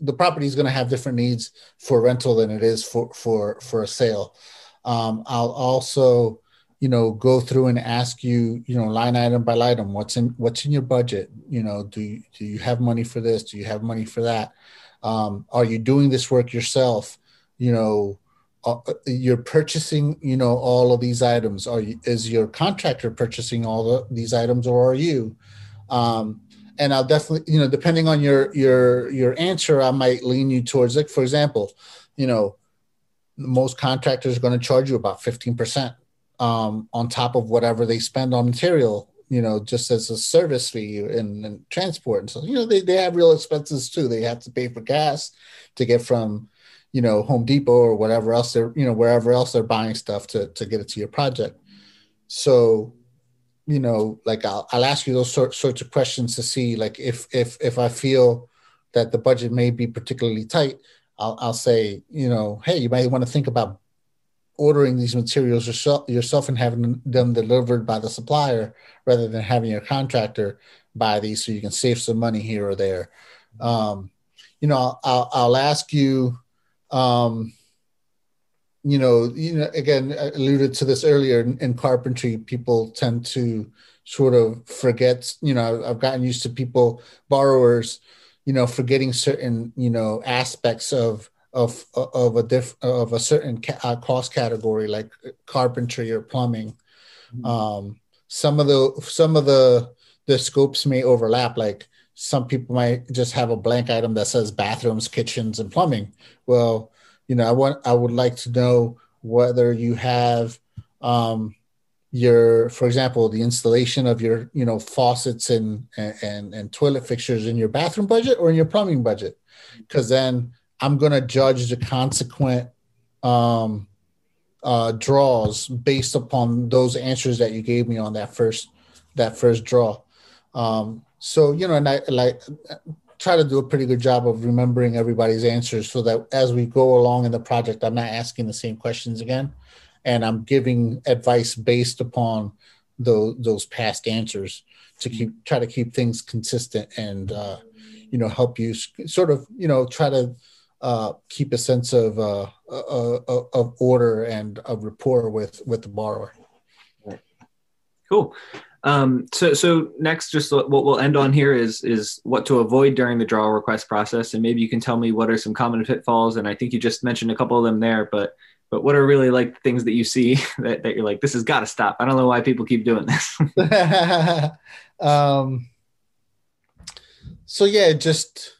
the 0.00 0.12
property 0.12 0.44
is 0.44 0.56
going 0.56 0.66
to 0.66 0.72
have 0.72 0.90
different 0.90 1.14
needs 1.14 1.52
for 1.78 2.00
rental 2.00 2.34
than 2.34 2.50
it 2.50 2.64
is 2.64 2.82
for 2.82 3.14
for 3.14 3.60
for 3.60 3.84
a 3.84 3.86
sale. 3.86 4.34
Um, 4.84 5.22
i'll 5.26 5.52
also 5.52 6.40
you 6.80 6.88
know 6.88 7.12
go 7.12 7.38
through 7.38 7.68
and 7.68 7.78
ask 7.78 8.24
you 8.24 8.64
you 8.66 8.76
know 8.76 8.86
line 8.86 9.14
item 9.14 9.44
by 9.44 9.54
line 9.54 9.74
item 9.74 9.92
what's 9.92 10.16
in 10.16 10.34
what's 10.36 10.64
in 10.64 10.72
your 10.72 10.82
budget? 10.82 11.30
You 11.48 11.62
know 11.62 11.84
do 11.84 12.00
you, 12.00 12.22
do 12.36 12.44
you 12.44 12.58
have 12.58 12.80
money 12.80 13.04
for 13.04 13.20
this? 13.20 13.44
Do 13.44 13.56
you 13.56 13.66
have 13.66 13.84
money 13.84 14.04
for 14.04 14.22
that? 14.22 14.52
Um, 15.04 15.46
are 15.50 15.64
you 15.64 15.78
doing 15.78 16.10
this 16.10 16.28
work 16.28 16.52
yourself? 16.52 17.18
You 17.58 17.70
know 17.70 18.18
uh, 18.64 18.78
you're 19.06 19.36
purchasing 19.36 20.18
you 20.20 20.36
know 20.36 20.56
all 20.56 20.92
of 20.92 21.00
these 21.00 21.22
items. 21.22 21.68
Are 21.68 21.80
you, 21.80 22.00
is 22.02 22.28
your 22.28 22.48
contractor 22.48 23.12
purchasing 23.12 23.64
all 23.64 23.84
the, 23.84 24.06
these 24.12 24.34
items 24.34 24.66
or 24.66 24.90
are 24.90 24.94
you? 24.94 25.36
Um, 25.88 26.40
and 26.78 26.92
i'll 26.92 27.04
definitely 27.04 27.52
you 27.52 27.58
know 27.58 27.68
depending 27.68 28.08
on 28.08 28.20
your 28.20 28.54
your 28.54 29.10
your 29.10 29.34
answer 29.38 29.80
i 29.80 29.90
might 29.90 30.24
lean 30.24 30.50
you 30.50 30.62
towards 30.62 30.96
like 30.96 31.08
for 31.08 31.22
example 31.22 31.72
you 32.16 32.26
know 32.26 32.56
most 33.36 33.78
contractors 33.78 34.36
are 34.36 34.40
going 34.40 34.58
to 34.58 34.66
charge 34.66 34.88
you 34.88 34.96
about 34.96 35.20
15% 35.20 35.94
um, 36.40 36.88
on 36.94 37.06
top 37.08 37.34
of 37.34 37.50
whatever 37.50 37.84
they 37.84 37.98
spend 37.98 38.32
on 38.32 38.46
material 38.46 39.12
you 39.28 39.42
know 39.42 39.62
just 39.62 39.90
as 39.90 40.08
a 40.10 40.16
service 40.16 40.70
fee 40.70 40.98
and, 40.98 41.44
and 41.44 41.68
transport 41.70 42.20
and 42.20 42.30
so 42.30 42.42
you 42.44 42.54
know 42.54 42.64
they, 42.64 42.80
they 42.80 42.96
have 42.96 43.16
real 43.16 43.32
expenses 43.32 43.90
too 43.90 44.08
they 44.08 44.22
have 44.22 44.40
to 44.40 44.50
pay 44.50 44.68
for 44.68 44.80
gas 44.80 45.32
to 45.74 45.84
get 45.84 46.00
from 46.00 46.48
you 46.96 47.02
know 47.02 47.22
Home 47.22 47.44
Depot 47.44 47.72
or 47.72 47.94
whatever 47.94 48.32
else 48.32 48.54
they're 48.54 48.72
you 48.74 48.86
know 48.86 48.94
wherever 48.94 49.30
else 49.30 49.52
they're 49.52 49.62
buying 49.62 49.94
stuff 49.94 50.26
to 50.28 50.48
to 50.48 50.64
get 50.64 50.80
it 50.80 50.88
to 50.88 50.98
your 50.98 51.08
project. 51.08 51.60
So, 52.26 52.94
you 53.66 53.80
know, 53.80 54.20
like 54.24 54.44
I'll 54.44 54.68
I'll 54.72 54.84
ask 54.84 55.06
you 55.06 55.14
those 55.14 55.32
sort, 55.32 55.54
sorts 55.54 55.80
of 55.80 55.90
questions 55.90 56.36
to 56.36 56.42
see 56.42 56.76
like 56.76 56.98
if 56.98 57.26
if 57.32 57.56
if 57.60 57.78
I 57.78 57.88
feel 57.88 58.48
that 58.92 59.12
the 59.12 59.18
budget 59.18 59.52
may 59.52 59.70
be 59.70 59.86
particularly 59.86 60.44
tight, 60.44 60.78
I'll 61.18 61.36
I'll 61.40 61.52
say 61.52 62.02
you 62.08 62.28
know 62.28 62.62
hey 62.64 62.78
you 62.78 62.88
might 62.88 63.10
want 63.10 63.24
to 63.24 63.30
think 63.30 63.46
about 63.46 63.80
ordering 64.58 64.96
these 64.96 65.14
materials 65.14 65.66
yourself 65.66 66.08
yourself 66.08 66.48
and 66.48 66.56
having 66.56 67.02
them 67.04 67.32
delivered 67.32 67.84
by 67.84 67.98
the 67.98 68.08
supplier 68.08 68.74
rather 69.04 69.28
than 69.28 69.42
having 69.42 69.70
your 69.70 69.80
contractor 69.80 70.58
buy 70.94 71.20
these 71.20 71.44
so 71.44 71.52
you 71.52 71.60
can 71.60 71.70
save 71.70 71.98
some 71.98 72.16
money 72.16 72.40
here 72.40 72.68
or 72.68 72.74
there. 72.74 73.10
Um, 73.60 74.10
you 74.60 74.68
know, 74.68 74.98
I'll, 75.04 75.28
I'll 75.32 75.56
ask 75.56 75.92
you 75.92 76.38
um, 76.90 77.52
you 78.86 79.00
know, 79.00 79.24
you 79.34 79.54
know, 79.54 79.68
again, 79.74 80.14
I 80.16 80.28
alluded 80.28 80.72
to 80.74 80.84
this 80.84 81.02
earlier 81.02 81.40
in, 81.40 81.58
in, 81.58 81.74
carpentry, 81.74 82.36
people 82.36 82.90
tend 82.90 83.26
to 83.26 83.68
sort 84.04 84.32
of 84.32 84.64
forget, 84.64 85.34
you 85.42 85.54
know, 85.54 85.82
I've 85.84 85.98
gotten 85.98 86.22
used 86.22 86.44
to 86.44 86.48
people, 86.48 87.02
borrowers, 87.28 87.98
you 88.44 88.52
know, 88.52 88.64
forgetting 88.64 89.12
certain, 89.12 89.72
you 89.76 89.90
know, 89.90 90.22
aspects 90.24 90.92
of, 90.92 91.28
of, 91.52 91.84
of 91.94 92.36
a 92.36 92.44
diff, 92.44 92.76
of 92.80 93.12
a 93.12 93.18
certain 93.18 93.60
ca- 93.60 93.80
uh, 93.82 93.96
cost 93.96 94.32
category, 94.32 94.86
like 94.86 95.10
carpentry 95.46 96.12
or 96.12 96.20
plumbing. 96.20 96.76
Mm-hmm. 97.34 97.44
Um, 97.44 97.96
some 98.28 98.60
of 98.60 98.68
the, 98.68 98.92
some 99.02 99.34
of 99.34 99.46
the, 99.46 99.90
the 100.26 100.38
scopes 100.38 100.86
may 100.86 101.02
overlap, 101.02 101.56
like 101.56 101.88
some 102.14 102.46
people 102.46 102.76
might 102.76 103.10
just 103.10 103.32
have 103.32 103.50
a 103.50 103.56
blank 103.56 103.90
item 103.90 104.14
that 104.14 104.28
says 104.28 104.52
bathrooms, 104.52 105.08
kitchens, 105.08 105.58
and 105.58 105.72
plumbing. 105.72 106.12
Well, 106.46 106.92
you 107.28 107.34
know, 107.36 107.46
I 107.46 107.52
want 107.52 107.86
I 107.86 107.92
would 107.92 108.12
like 108.12 108.36
to 108.36 108.50
know 108.50 108.98
whether 109.22 109.72
you 109.72 109.94
have 109.94 110.58
um, 111.02 111.54
your 112.12 112.70
for 112.70 112.86
example 112.86 113.28
the 113.28 113.42
installation 113.42 114.06
of 114.06 114.22
your 114.22 114.48
you 114.54 114.64
know 114.64 114.78
faucets 114.78 115.50
and 115.50 115.86
and 115.96 116.54
and 116.54 116.72
toilet 116.72 117.06
fixtures 117.06 117.46
in 117.46 117.56
your 117.56 117.68
bathroom 117.68 118.06
budget 118.06 118.38
or 118.38 118.48
in 118.48 118.56
your 118.56 118.64
plumbing 118.64 119.02
budget. 119.02 119.38
Because 119.78 120.08
then 120.08 120.52
i'm 120.80 120.96
going 120.98 121.12
to 121.12 121.20
judge 121.20 121.68
the 121.68 121.76
consequent 121.76 122.70
um 123.22 123.86
uh 124.62 124.92
draws 124.92 125.68
based 125.68 126.14
upon 126.14 126.68
those 126.68 126.96
answers 126.96 127.38
that 127.38 127.52
you 127.52 127.62
gave 127.62 127.88
me 127.88 127.98
on 127.98 128.12
that 128.14 128.34
first 128.34 128.70
that 129.16 129.36
first 129.36 129.64
draw. 129.64 130.00
Um 130.54 131.02
so 131.18 131.52
you 131.52 131.66
know 131.66 131.74
and 131.74 131.88
i 131.88 132.00
like 132.08 132.40
try 133.18 133.36
to 133.36 133.44
do 133.44 133.58
a 133.58 133.66
pretty 133.66 133.86
good 133.86 134.00
job 134.00 134.26
of 134.26 134.44
remembering 134.44 134.96
everybody's 134.96 135.44
answers 135.44 135.90
so 135.90 136.02
that 136.02 136.26
as 136.32 136.52
we 136.52 136.66
go 136.66 136.98
along 136.98 137.24
in 137.24 137.32
the 137.32 137.40
project 137.40 137.84
i'm 137.84 137.94
not 137.94 138.08
asking 138.08 138.46
the 138.46 138.52
same 138.52 138.76
questions 138.76 139.20
again 139.20 139.52
and 140.06 140.24
I'm 140.24 140.44
giving 140.44 141.02
advice 141.04 141.54
based 141.54 142.00
upon 142.00 142.52
those 142.98 143.36
those 143.38 143.66
past 143.66 144.08
answers 144.08 144.62
to 145.00 145.10
keep 145.10 145.44
try 145.44 145.58
to 145.58 145.66
keep 145.66 145.92
things 145.92 146.22
consistent 146.22 146.88
and 146.96 147.30
uh, 147.32 147.58
you 148.10 148.16
know 148.16 148.28
help 148.28 148.58
you 148.58 148.72
sort 148.72 149.30
of 149.30 149.46
you 149.54 149.68
know 149.68 149.84
try 149.84 150.08
to 150.08 150.34
uh, 150.80 151.12
keep 151.28 151.52
a 151.52 151.58
sense 151.58 151.92
of 151.92 152.18
uh, 152.18 152.46
uh, 152.70 153.16
uh 153.16 153.42
of 153.52 153.74
order 153.80 154.24
and 154.24 154.60
of 154.60 154.84
rapport 154.84 155.28
with 155.28 155.60
with 155.66 155.82
the 155.82 155.88
borrower. 155.88 156.32
Cool. 158.08 158.34
Um, 158.86 159.26
so, 159.34 159.52
so 159.52 159.90
next, 159.98 160.30
just 160.30 160.52
what 160.52 160.70
we'll 160.70 161.00
end 161.00 161.16
on 161.16 161.32
here 161.32 161.52
is 161.52 161.82
is 161.82 162.20
what 162.22 162.46
to 162.46 162.60
avoid 162.60 162.94
during 162.94 163.18
the 163.18 163.24
draw 163.24 163.48
request 163.48 163.88
process, 163.88 164.32
and 164.32 164.42
maybe 164.42 164.60
you 164.60 164.68
can 164.68 164.80
tell 164.80 164.96
me 164.96 165.10
what 165.12 165.28
are 165.28 165.36
some 165.36 165.52
common 165.52 165.84
pitfalls. 165.84 166.36
And 166.36 166.46
I 166.46 166.54
think 166.54 166.72
you 166.72 166.78
just 166.78 167.02
mentioned 167.02 167.32
a 167.32 167.36
couple 167.36 167.58
of 167.58 167.64
them 167.64 167.80
there, 167.80 168.08
but 168.10 168.36
but 168.70 168.84
what 168.84 168.94
are 168.94 169.04
really 169.04 169.30
like 169.30 169.60
things 169.62 169.84
that 169.84 169.92
you 169.92 170.04
see 170.04 170.34
that, 170.58 170.84
that 170.84 170.94
you're 170.94 171.04
like 171.04 171.20
this 171.20 171.32
has 171.32 171.42
got 171.42 171.60
to 171.60 171.66
stop. 171.66 171.96
I 171.98 172.04
don't 172.04 172.16
know 172.16 172.28
why 172.28 172.40
people 172.40 172.64
keep 172.64 172.84
doing 172.84 173.06
this. 173.06 173.38
Um, 174.98 175.68
so 177.46 177.64
yeah 177.64 177.92
just 177.92 178.56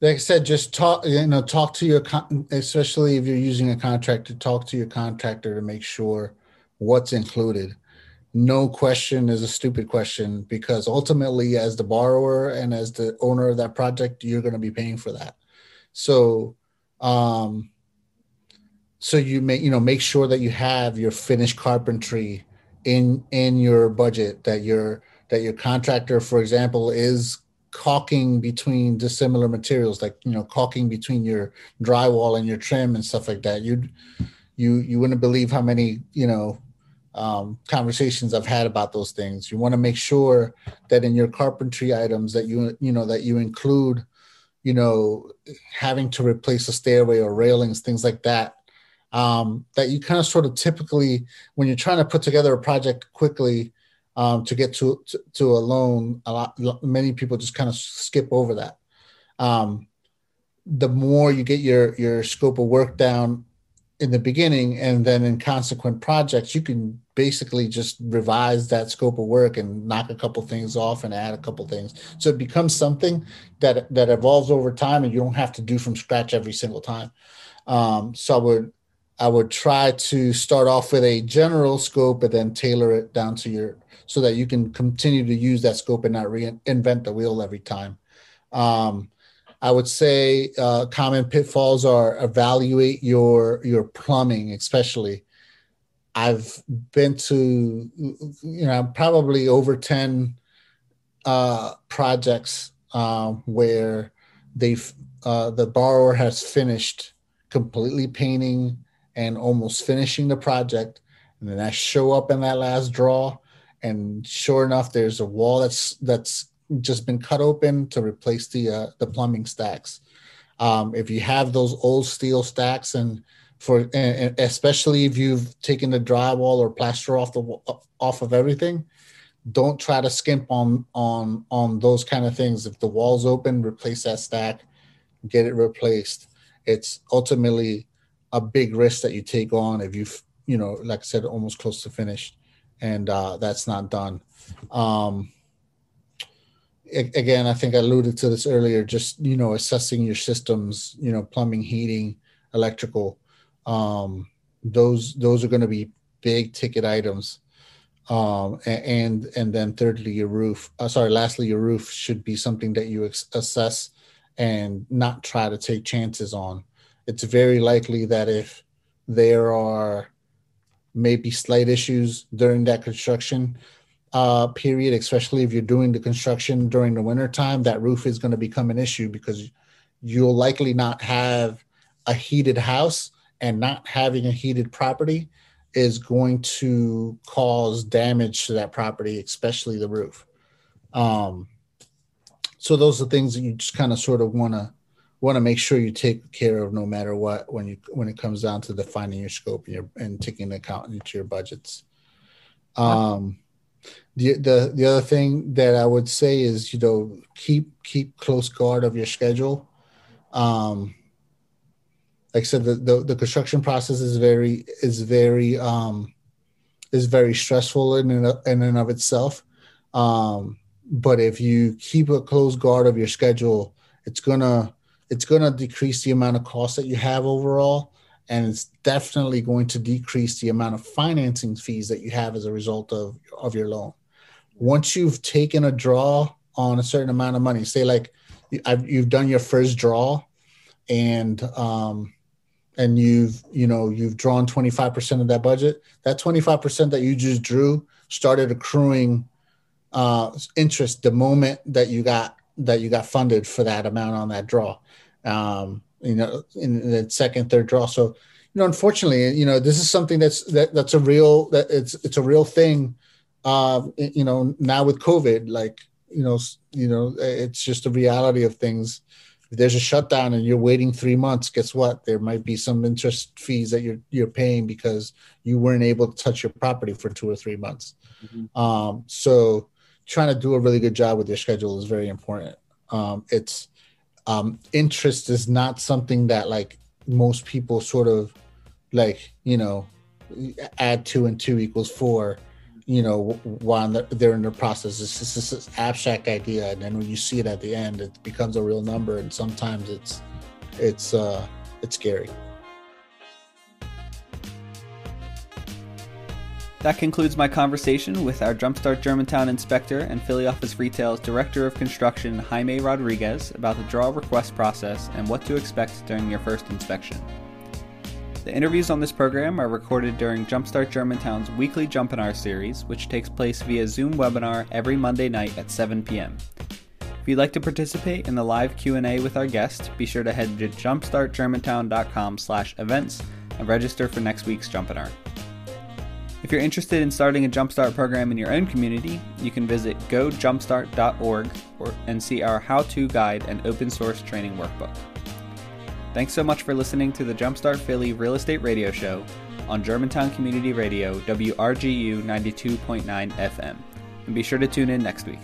like 0.00 0.14
i 0.14 0.18
said 0.18 0.44
just 0.44 0.74
talk 0.74 1.04
you 1.04 1.26
know 1.26 1.42
talk 1.42 1.74
to 1.74 1.86
your 1.86 2.00
con- 2.00 2.46
especially 2.50 3.16
if 3.16 3.26
you're 3.26 3.36
using 3.36 3.70
a 3.70 3.76
contractor 3.76 4.34
talk 4.34 4.66
to 4.66 4.76
your 4.76 4.86
contractor 4.86 5.54
to 5.54 5.60
make 5.60 5.82
sure 5.82 6.32
what's 6.78 7.12
included 7.12 7.76
no 8.38 8.68
question 8.68 9.28
is 9.28 9.42
a 9.42 9.48
stupid 9.48 9.88
question 9.88 10.42
because 10.42 10.86
ultimately 10.86 11.56
as 11.56 11.74
the 11.74 11.82
borrower 11.82 12.50
and 12.50 12.72
as 12.72 12.92
the 12.92 13.16
owner 13.20 13.48
of 13.48 13.56
that 13.56 13.74
project 13.74 14.22
you're 14.22 14.40
going 14.40 14.52
to 14.52 14.60
be 14.60 14.70
paying 14.70 14.96
for 14.96 15.10
that. 15.10 15.36
So 15.92 16.54
um 17.00 17.70
so 19.00 19.16
you 19.16 19.40
make 19.40 19.60
you 19.60 19.70
know 19.70 19.80
make 19.80 20.00
sure 20.00 20.28
that 20.28 20.38
you 20.38 20.50
have 20.50 20.98
your 20.98 21.10
finished 21.10 21.56
carpentry 21.56 22.44
in 22.84 23.24
in 23.32 23.58
your 23.58 23.88
budget 23.88 24.44
that 24.44 24.62
your 24.62 25.02
that 25.30 25.42
your 25.42 25.52
contractor 25.52 26.20
for 26.20 26.40
example 26.40 26.90
is 26.90 27.38
caulking 27.72 28.40
between 28.40 28.96
dissimilar 28.98 29.48
materials 29.48 30.00
like 30.00 30.16
you 30.24 30.30
know 30.30 30.44
caulking 30.44 30.88
between 30.88 31.24
your 31.24 31.52
drywall 31.82 32.38
and 32.38 32.46
your 32.46 32.56
trim 32.56 32.94
and 32.94 33.04
stuff 33.04 33.26
like 33.26 33.42
that. 33.42 33.62
You'd 33.62 33.90
you 34.54 34.76
you 34.76 35.00
wouldn't 35.00 35.20
believe 35.20 35.50
how 35.50 35.62
many 35.62 36.00
you 36.12 36.26
know 36.28 36.60
um, 37.18 37.58
conversations 37.68 38.32
I've 38.32 38.46
had 38.46 38.66
about 38.66 38.92
those 38.92 39.10
things. 39.10 39.50
You 39.50 39.58
want 39.58 39.72
to 39.72 39.78
make 39.78 39.96
sure 39.96 40.54
that 40.88 41.04
in 41.04 41.14
your 41.14 41.28
carpentry 41.28 41.94
items 41.94 42.32
that 42.32 42.46
you 42.46 42.76
you 42.80 42.92
know 42.92 43.04
that 43.06 43.22
you 43.22 43.38
include, 43.38 44.04
you 44.62 44.74
know, 44.74 45.30
having 45.72 46.10
to 46.10 46.26
replace 46.26 46.68
a 46.68 46.72
stairway 46.72 47.18
or 47.18 47.34
railings, 47.34 47.80
things 47.80 48.04
like 48.04 48.22
that, 48.22 48.54
um, 49.12 49.64
that 49.74 49.88
you 49.88 50.00
kind 50.00 50.20
of 50.20 50.26
sort 50.26 50.46
of 50.46 50.54
typically 50.54 51.26
when 51.54 51.66
you're 51.66 51.76
trying 51.76 51.98
to 51.98 52.04
put 52.04 52.22
together 52.22 52.52
a 52.52 52.60
project 52.60 53.12
quickly 53.12 53.72
um, 54.16 54.44
to 54.44 54.54
get 54.54 54.74
to, 54.74 55.02
to, 55.06 55.18
to 55.34 55.44
a 55.52 55.58
loan 55.58 56.20
a 56.26 56.32
lot 56.32 56.82
many 56.82 57.12
people 57.12 57.36
just 57.36 57.54
kind 57.54 57.68
of 57.68 57.74
skip 57.76 58.28
over 58.30 58.54
that 58.54 58.78
um, 59.38 59.86
the 60.66 60.88
more 60.88 61.32
you 61.32 61.44
get 61.44 61.60
your 61.60 61.94
your 61.96 62.22
scope 62.22 62.58
of 62.58 62.66
work 62.66 62.96
down 62.96 63.44
in 64.00 64.10
the 64.10 64.18
beginning 64.18 64.78
and 64.78 65.04
then 65.04 65.24
in 65.24 65.38
consequent 65.38 66.00
projects 66.00 66.54
you 66.54 66.62
can 66.62 67.00
basically 67.16 67.66
just 67.66 67.96
revise 68.00 68.68
that 68.68 68.90
scope 68.90 69.18
of 69.18 69.26
work 69.26 69.56
and 69.56 69.86
knock 69.86 70.08
a 70.08 70.14
couple 70.14 70.40
things 70.42 70.76
off 70.76 71.02
and 71.02 71.12
add 71.12 71.34
a 71.34 71.38
couple 71.38 71.66
things 71.66 71.94
so 72.18 72.30
it 72.30 72.38
becomes 72.38 72.74
something 72.74 73.24
that 73.58 73.92
that 73.92 74.08
evolves 74.08 74.50
over 74.50 74.72
time 74.72 75.02
and 75.02 75.12
you 75.12 75.18
don't 75.18 75.34
have 75.34 75.52
to 75.52 75.62
do 75.62 75.78
from 75.78 75.96
scratch 75.96 76.32
every 76.32 76.52
single 76.52 76.80
time 76.80 77.10
um, 77.66 78.14
so 78.14 78.36
i 78.36 78.40
would 78.40 78.72
I 79.20 79.26
would 79.26 79.50
try 79.50 79.90
to 79.90 80.32
start 80.32 80.68
off 80.68 80.92
with 80.92 81.02
a 81.02 81.22
general 81.22 81.78
scope 81.78 82.22
and 82.22 82.32
then 82.32 82.54
tailor 82.54 82.94
it 82.94 83.12
down 83.12 83.34
to 83.36 83.50
your 83.50 83.76
so 84.06 84.20
that 84.20 84.34
you 84.34 84.46
can 84.46 84.72
continue 84.72 85.26
to 85.26 85.34
use 85.34 85.60
that 85.62 85.76
scope 85.76 86.04
and 86.04 86.14
not 86.14 86.26
reinvent 86.26 87.04
the 87.04 87.12
wheel 87.12 87.42
every 87.42 87.58
time. 87.58 87.98
Um, 88.52 89.10
I 89.60 89.70
would 89.70 89.88
say 89.88 90.52
uh, 90.56 90.86
common 90.86 91.24
pitfalls 91.24 91.84
are 91.84 92.22
evaluate 92.22 93.02
your 93.02 93.60
your 93.64 93.84
plumbing, 93.84 94.52
especially. 94.52 95.24
I've 96.14 96.62
been 96.92 97.16
to 97.16 97.90
you 97.96 98.66
know 98.66 98.90
probably 98.94 99.48
over 99.48 99.76
ten 99.76 100.36
uh, 101.24 101.74
projects 101.88 102.72
uh, 102.92 103.32
where 103.46 104.12
they've 104.54 104.92
uh, 105.24 105.50
the 105.50 105.66
borrower 105.66 106.14
has 106.14 106.42
finished 106.42 107.14
completely 107.50 108.06
painting 108.06 108.78
and 109.16 109.36
almost 109.36 109.84
finishing 109.84 110.28
the 110.28 110.36
project. 110.36 111.00
And 111.40 111.48
then 111.48 111.58
I 111.58 111.70
show 111.70 112.12
up 112.12 112.30
in 112.30 112.40
that 112.40 112.58
last 112.58 112.92
draw, 112.92 113.38
and 113.82 114.26
sure 114.26 114.64
enough, 114.64 114.92
there's 114.92 115.20
a 115.20 115.26
wall 115.26 115.60
that's 115.60 115.94
that's 115.96 116.47
just 116.80 117.06
been 117.06 117.18
cut 117.18 117.40
open 117.40 117.88
to 117.88 118.02
replace 118.02 118.48
the 118.48 118.68
uh, 118.68 118.86
the 118.98 119.06
plumbing 119.06 119.46
stacks. 119.46 120.00
Um, 120.58 120.94
if 120.94 121.08
you 121.08 121.20
have 121.20 121.52
those 121.52 121.74
old 121.82 122.06
steel 122.06 122.42
stacks, 122.42 122.94
and 122.94 123.22
for 123.58 123.88
and 123.94 124.38
especially 124.38 125.04
if 125.04 125.16
you've 125.16 125.60
taken 125.60 125.90
the 125.90 126.00
drywall 126.00 126.58
or 126.58 126.70
plaster 126.70 127.16
off 127.16 127.32
the 127.32 127.42
off 128.00 128.22
of 128.22 128.32
everything, 128.32 128.84
don't 129.52 129.80
try 129.80 130.00
to 130.00 130.10
skimp 130.10 130.46
on 130.50 130.84
on 130.94 131.44
on 131.50 131.78
those 131.78 132.04
kind 132.04 132.24
of 132.24 132.36
things. 132.36 132.66
If 132.66 132.78
the 132.78 132.88
wall's 132.88 133.24
open, 133.24 133.64
replace 133.64 134.02
that 134.04 134.18
stack, 134.18 134.60
get 135.28 135.46
it 135.46 135.54
replaced. 135.54 136.28
It's 136.66 137.00
ultimately 137.12 137.86
a 138.32 138.40
big 138.40 138.74
risk 138.74 139.02
that 139.02 139.12
you 139.12 139.22
take 139.22 139.52
on 139.52 139.80
if 139.80 139.94
you've 139.94 140.22
you 140.46 140.58
know 140.58 140.78
like 140.82 141.00
i 141.00 141.02
said 141.02 141.24
almost 141.24 141.58
close 141.58 141.82
to 141.82 141.90
finished 141.90 142.36
and 142.80 143.08
uh, 143.10 143.36
that's 143.38 143.66
not 143.66 143.90
done 143.90 144.20
um, 144.70 145.32
again 146.92 147.46
i 147.46 147.54
think 147.54 147.74
i 147.74 147.78
alluded 147.78 148.16
to 148.16 148.28
this 148.28 148.46
earlier 148.46 148.82
just 148.84 149.18
you 149.20 149.36
know 149.36 149.54
assessing 149.54 150.02
your 150.02 150.14
systems 150.14 150.96
you 150.98 151.12
know 151.12 151.22
plumbing 151.22 151.62
heating 151.62 152.16
electrical 152.54 153.18
um, 153.66 154.26
those 154.64 155.14
those 155.14 155.44
are 155.44 155.48
going 155.48 155.60
to 155.60 155.68
be 155.68 155.90
big 156.20 156.52
ticket 156.52 156.84
items. 156.84 157.40
Um, 158.08 158.58
and 158.64 159.26
and 159.36 159.52
then 159.52 159.74
thirdly 159.74 160.12
your 160.12 160.28
roof 160.28 160.70
uh, 160.78 160.88
sorry 160.88 161.10
lastly 161.10 161.46
your 161.46 161.58
roof 161.60 161.90
should 161.90 162.24
be 162.24 162.36
something 162.36 162.72
that 162.72 162.86
you 162.86 163.04
ex- 163.04 163.26
assess 163.34 163.90
and 164.38 164.86
not 164.88 165.22
try 165.22 165.50
to 165.50 165.58
take 165.58 165.84
chances 165.84 166.32
on. 166.32 166.64
It's 167.06 167.22
very 167.22 167.60
likely 167.60 168.06
that 168.06 168.30
if 168.30 168.62
there 169.06 169.52
are 169.52 170.08
maybe 170.94 171.30
slight 171.30 171.68
issues 171.68 172.24
during 172.34 172.64
that 172.64 172.82
construction 172.82 173.58
uh, 174.12 174.48
period, 174.48 174.94
especially 174.94 175.42
if 175.42 175.52
you're 175.52 175.62
doing 175.62 175.92
the 175.92 176.00
construction 176.00 176.68
during 176.68 176.94
the 176.94 177.02
winter 177.02 177.28
time, 177.28 177.62
that 177.64 177.82
roof 177.82 178.06
is 178.06 178.18
going 178.18 178.30
to 178.30 178.38
become 178.38 178.70
an 178.70 178.78
issue 178.78 179.08
because 179.08 179.50
you'll 180.02 180.34
likely 180.34 180.72
not 180.74 181.02
have 181.02 181.64
a 182.06 182.14
heated 182.14 182.56
house 182.56 183.10
and 183.40 183.60
not 183.60 183.86
having 183.86 184.26
a 184.26 184.32
heated 184.32 184.72
property 184.72 185.28
is 185.74 185.98
going 185.98 186.40
to 186.40 187.18
cause 187.26 187.84
damage 187.84 188.46
to 188.46 188.54
that 188.54 188.72
property, 188.72 189.20
especially 189.20 189.78
the 189.78 189.88
roof. 189.88 190.26
Um, 190.94 191.48
so 192.58 192.76
those 192.76 193.00
are 193.00 193.06
things 193.06 193.34
that 193.34 193.42
you 193.42 193.54
just 193.54 193.76
kind 193.76 193.92
of 193.92 193.98
sort 193.98 194.20
of 194.20 194.32
want 194.32 194.54
to 194.54 194.72
want 195.20 195.36
to 195.36 195.40
make 195.40 195.58
sure 195.58 195.78
you 195.78 195.90
take 195.90 196.30
care 196.30 196.58
of 196.58 196.72
no 196.72 196.86
matter 196.86 197.14
what 197.14 197.52
when 197.52 197.66
you 197.66 197.76
when 197.90 198.08
it 198.08 198.16
comes 198.16 198.42
down 198.42 198.60
to 198.62 198.72
defining 198.72 199.20
your 199.20 199.28
scope 199.28 199.66
and 199.66 199.74
your 199.74 199.88
and 199.96 200.20
taking 200.20 200.52
account 200.52 200.92
into 200.92 201.18
your 201.18 201.24
budgets. 201.24 201.84
Um, 202.76 203.38
the 204.16 204.34
the 204.34 204.72
the 204.74 204.84
other 204.84 205.00
thing 205.00 205.54
that 205.54 205.74
I 205.74 205.86
would 205.86 206.08
say 206.08 206.42
is 206.42 206.72
you 206.72 206.78
know 206.78 207.18
keep 207.34 207.70
keep 207.84 208.16
close 208.16 208.48
guard 208.48 208.84
of 208.84 208.96
your 208.96 209.06
schedule. 209.06 209.68
Um, 210.32 210.94
like 212.34 212.42
I 212.42 212.44
said, 212.44 212.64
the, 212.64 212.74
the, 212.74 213.02
the 213.02 213.16
construction 213.16 213.62
process 213.62 214.00
is 214.00 214.16
very 214.16 214.64
is 214.82 215.02
very 215.02 215.58
um, 215.58 216.12
is 216.92 217.06
very 217.06 217.34
stressful 217.34 217.96
in 217.96 218.10
and, 218.10 218.26
in 218.46 218.62
and 218.62 218.78
of 218.78 218.90
itself. 218.90 219.42
Um, 219.94 220.58
but 220.90 221.20
if 221.20 221.40
you 221.40 221.76
keep 221.78 222.08
a 222.08 222.20
close 222.20 222.56
guard 222.56 222.86
of 222.86 222.98
your 222.98 223.08
schedule, 223.08 223.74
it's 224.04 224.20
gonna 224.20 224.74
it's 225.10 225.24
to 225.24 225.50
decrease 225.50 226.02
the 226.02 226.10
amount 226.10 226.36
of 226.36 226.44
cost 226.44 226.76
that 226.76 226.86
you 226.86 226.96
have 226.96 227.24
overall 227.24 227.92
and 228.28 228.46
it's 228.46 228.64
definitely 228.82 229.40
going 229.40 229.66
to 229.68 229.78
decrease 229.78 230.40
the 230.40 230.48
amount 230.48 230.74
of 230.74 230.86
financing 230.86 231.56
fees 231.56 231.88
that 231.88 232.00
you 232.00 232.10
have 232.10 232.36
as 232.36 232.44
a 232.44 232.52
result 232.52 232.92
of 232.92 233.18
of 233.36 233.54
your 233.54 233.68
loan. 233.68 233.92
Once 234.56 234.96
you've 234.96 235.22
taken 235.22 235.64
a 235.64 235.72
draw 235.72 236.28
on 236.56 236.78
a 236.78 236.82
certain 236.82 237.10
amount 237.10 237.36
of 237.36 237.42
money, 237.42 237.64
say 237.64 237.84
like 237.84 238.12
you've 238.84 239.08
done 239.08 239.28
your 239.28 239.38
first 239.38 239.78
draw, 239.78 240.22
and 240.88 241.42
um, 241.56 242.12
and 242.78 242.98
you've 242.98 243.42
you 243.52 243.66
know 243.66 243.90
you've 243.90 244.16
drawn 244.16 244.46
25% 244.46 245.20
of 245.20 245.28
that 245.28 245.42
budget 245.42 245.82
that 246.04 246.18
25% 246.18 246.90
that 246.90 247.00
you 247.00 247.14
just 247.14 247.42
drew 247.42 247.86
started 248.08 248.50
accruing 248.50 249.28
uh, 249.92 250.30
interest 250.56 251.02
the 251.02 251.10
moment 251.10 251.60
that 251.66 251.88
you 251.88 252.02
got 252.02 252.36
that 252.56 252.80
you 252.80 252.88
got 252.88 253.04
funded 253.04 253.46
for 253.46 253.64
that 253.64 253.84
amount 253.84 254.14
on 254.14 254.28
that 254.28 254.46
draw 254.46 254.78
um, 255.24 255.82
you 256.00 256.14
know 256.14 256.42
in 256.56 256.90
the 256.90 257.08
second 257.10 257.50
third 257.50 257.66
draw 257.66 257.86
so 257.86 258.08
you 258.54 258.58
know 258.58 258.64
unfortunately 258.64 259.28
you 259.30 259.46
know 259.46 259.58
this 259.58 259.78
is 259.78 259.90
something 259.90 260.18
that's 260.18 260.44
that, 260.44 260.72
that's 260.74 260.94
a 260.94 260.98
real 260.98 261.48
that 261.50 261.66
it's 261.70 261.94
it's 262.04 262.16
a 262.16 262.22
real 262.22 262.44
thing 262.44 262.94
uh 263.44 263.82
you 263.96 264.24
know 264.24 264.54
now 264.58 264.82
with 264.84 264.98
covid 264.98 265.48
like 265.48 265.80
you 266.10 266.22
know 266.22 266.38
you 266.72 266.88
know 266.88 267.14
it's 267.18 267.62
just 267.62 267.86
a 267.86 267.90
reality 267.90 268.44
of 268.44 268.56
things 268.56 269.02
if 269.50 269.56
there's 269.56 269.74
a 269.74 269.80
shutdown 269.80 270.34
and 270.34 270.44
you're 270.44 270.58
waiting 270.58 270.92
three 270.92 271.16
months, 271.16 271.48
guess 271.48 271.74
what? 271.74 272.04
There 272.04 272.18
might 272.18 272.44
be 272.44 272.56
some 272.56 272.84
interest 272.84 273.38
fees 273.38 273.70
that 273.70 273.80
you're 273.80 273.98
you're 274.10 274.26
paying 274.26 274.66
because 274.66 275.14
you 275.42 275.58
weren't 275.58 275.82
able 275.82 276.12
to 276.12 276.22
touch 276.22 276.42
your 276.42 276.52
property 276.60 276.92
for 276.92 277.08
two 277.08 277.30
or 277.30 277.36
three 277.36 277.56
months. 277.56 277.94
Mm-hmm. 278.24 278.60
Um, 278.60 279.04
so 279.06 279.68
trying 280.06 280.34
to 280.34 280.38
do 280.38 280.54
a 280.54 280.60
really 280.60 280.80
good 280.80 280.94
job 280.94 281.16
with 281.16 281.28
your 281.28 281.36
schedule 281.36 281.78
is 281.78 281.86
very 281.86 282.08
important. 282.08 282.56
Um, 282.90 283.24
it's 283.30 283.67
um, 284.28 284.60
interest 284.72 285.28
is 285.30 285.48
not 285.48 285.80
something 285.80 286.28
that 286.28 286.48
like 286.48 286.78
most 287.08 287.44
people 287.44 287.80
sort 287.80 288.06
of 288.06 288.32
like 288.92 289.32
you 289.42 289.56
know 289.56 289.86
add 290.78 291.04
two 291.04 291.26
and 291.26 291.40
two 291.40 291.58
equals 291.58 291.90
four 291.90 292.38
you 292.88 293.02
know, 293.02 293.38
while 293.60 293.86
they're 293.86 294.32
in 294.32 294.40
the 294.40 294.50
process. 294.50 294.98
It's 294.98 295.18
just 295.18 295.50
this 295.50 295.68
abstract 295.76 296.26
idea, 296.26 296.72
and 296.72 296.80
then 296.80 296.96
when 296.96 297.06
you 297.06 297.16
see 297.16 297.38
it 297.38 297.46
at 297.46 297.60
the 297.60 297.76
end, 297.76 298.00
it 298.00 298.18
becomes 298.22 298.56
a 298.56 298.62
real 298.62 298.80
number, 298.80 299.18
and 299.18 299.30
sometimes 299.30 299.90
it's 299.90 300.22
it's 300.78 301.12
uh, 301.12 301.46
it's 301.82 301.96
scary. 301.96 302.30
That 306.80 306.96
concludes 306.96 307.36
my 307.36 307.48
conversation 307.48 308.24
with 308.24 308.40
our 308.40 308.54
Jumpstart 308.54 309.00
Germantown 309.00 309.48
inspector 309.48 309.98
and 309.98 310.22
Philly 310.22 310.46
Office 310.46 310.78
Retail's 310.78 311.18
Director 311.18 311.66
of 311.66 311.74
Construction, 311.74 312.38
Jaime 312.38 312.78
Rodriguez, 312.78 313.50
about 313.56 313.76
the 313.76 313.82
draw 313.84 314.10
request 314.10 314.54
process 314.54 315.10
and 315.14 315.28
what 315.28 315.44
to 315.46 315.56
expect 315.56 316.06
during 316.06 316.30
your 316.30 316.38
first 316.38 316.70
inspection. 316.70 317.20
The 318.44 318.54
interviews 318.54 318.90
on 318.90 319.00
this 319.00 319.10
program 319.10 319.60
are 319.60 319.68
recorded 319.68 320.18
during 320.18 320.46
Jumpstart 320.46 320.90
Germantown's 320.90 321.50
weekly 321.50 321.88
Jumpinar 321.88 322.36
series, 322.36 322.84
which 322.84 323.08
takes 323.08 323.28
place 323.28 323.60
via 323.60 323.88
Zoom 323.88 324.14
webinar 324.14 324.64
every 324.70 324.96
Monday 324.96 325.28
night 325.28 325.58
at 325.58 325.72
7 325.72 326.04
p.m. 326.04 326.36
If 327.00 327.26
you'd 327.26 327.38
like 327.38 327.52
to 327.54 327.60
participate 327.60 328.28
in 328.28 328.36
the 328.36 328.44
live 328.44 328.76
Q&A 328.76 329.18
with 329.18 329.36
our 329.36 329.48
guest, 329.48 329.90
be 329.98 330.06
sure 330.06 330.22
to 330.22 330.32
head 330.32 330.56
to 330.60 330.68
jumpstartgermantown.com/events 330.68 333.22
and 333.58 333.68
register 333.68 334.06
for 334.06 334.20
next 334.20 334.46
week's 334.46 334.68
Jumpinar. 334.68 335.10
If 336.42 336.52
you're 336.52 336.60
interested 336.60 337.02
in 337.02 337.10
starting 337.10 337.44
a 337.44 337.48
Jumpstart 337.48 337.94
program 337.94 338.30
in 338.30 338.38
your 338.38 338.52
own 338.52 338.66
community, 338.66 339.20
you 339.40 339.50
can 339.50 339.66
visit 339.66 339.98
gojumpstart.org 340.08 341.50
and 342.06 342.22
see 342.22 342.42
our 342.42 342.60
how-to 342.60 343.08
guide 343.08 343.44
and 343.48 343.66
open 343.66 343.90
source 343.90 344.22
training 344.22 344.56
workbook. 344.56 344.96
Thanks 346.14 346.32
so 346.32 346.44
much 346.44 346.62
for 346.62 346.74
listening 346.74 347.12
to 347.12 347.24
the 347.24 347.34
Jumpstart 347.34 347.78
Philly 347.78 348.12
Real 348.12 348.34
Estate 348.34 348.62
Radio 348.62 348.92
Show 348.92 349.24
on 349.68 349.82
Germantown 349.82 350.30
Community 350.30 350.72
Radio, 350.72 351.18
WRGU 351.20 352.22
92.9 352.22 353.32
FM. 353.32 353.76
And 354.26 354.34
be 354.34 354.42
sure 354.42 354.58
to 354.58 354.68
tune 354.68 354.90
in 354.90 355.02
next 355.02 355.26
week. 355.26 355.40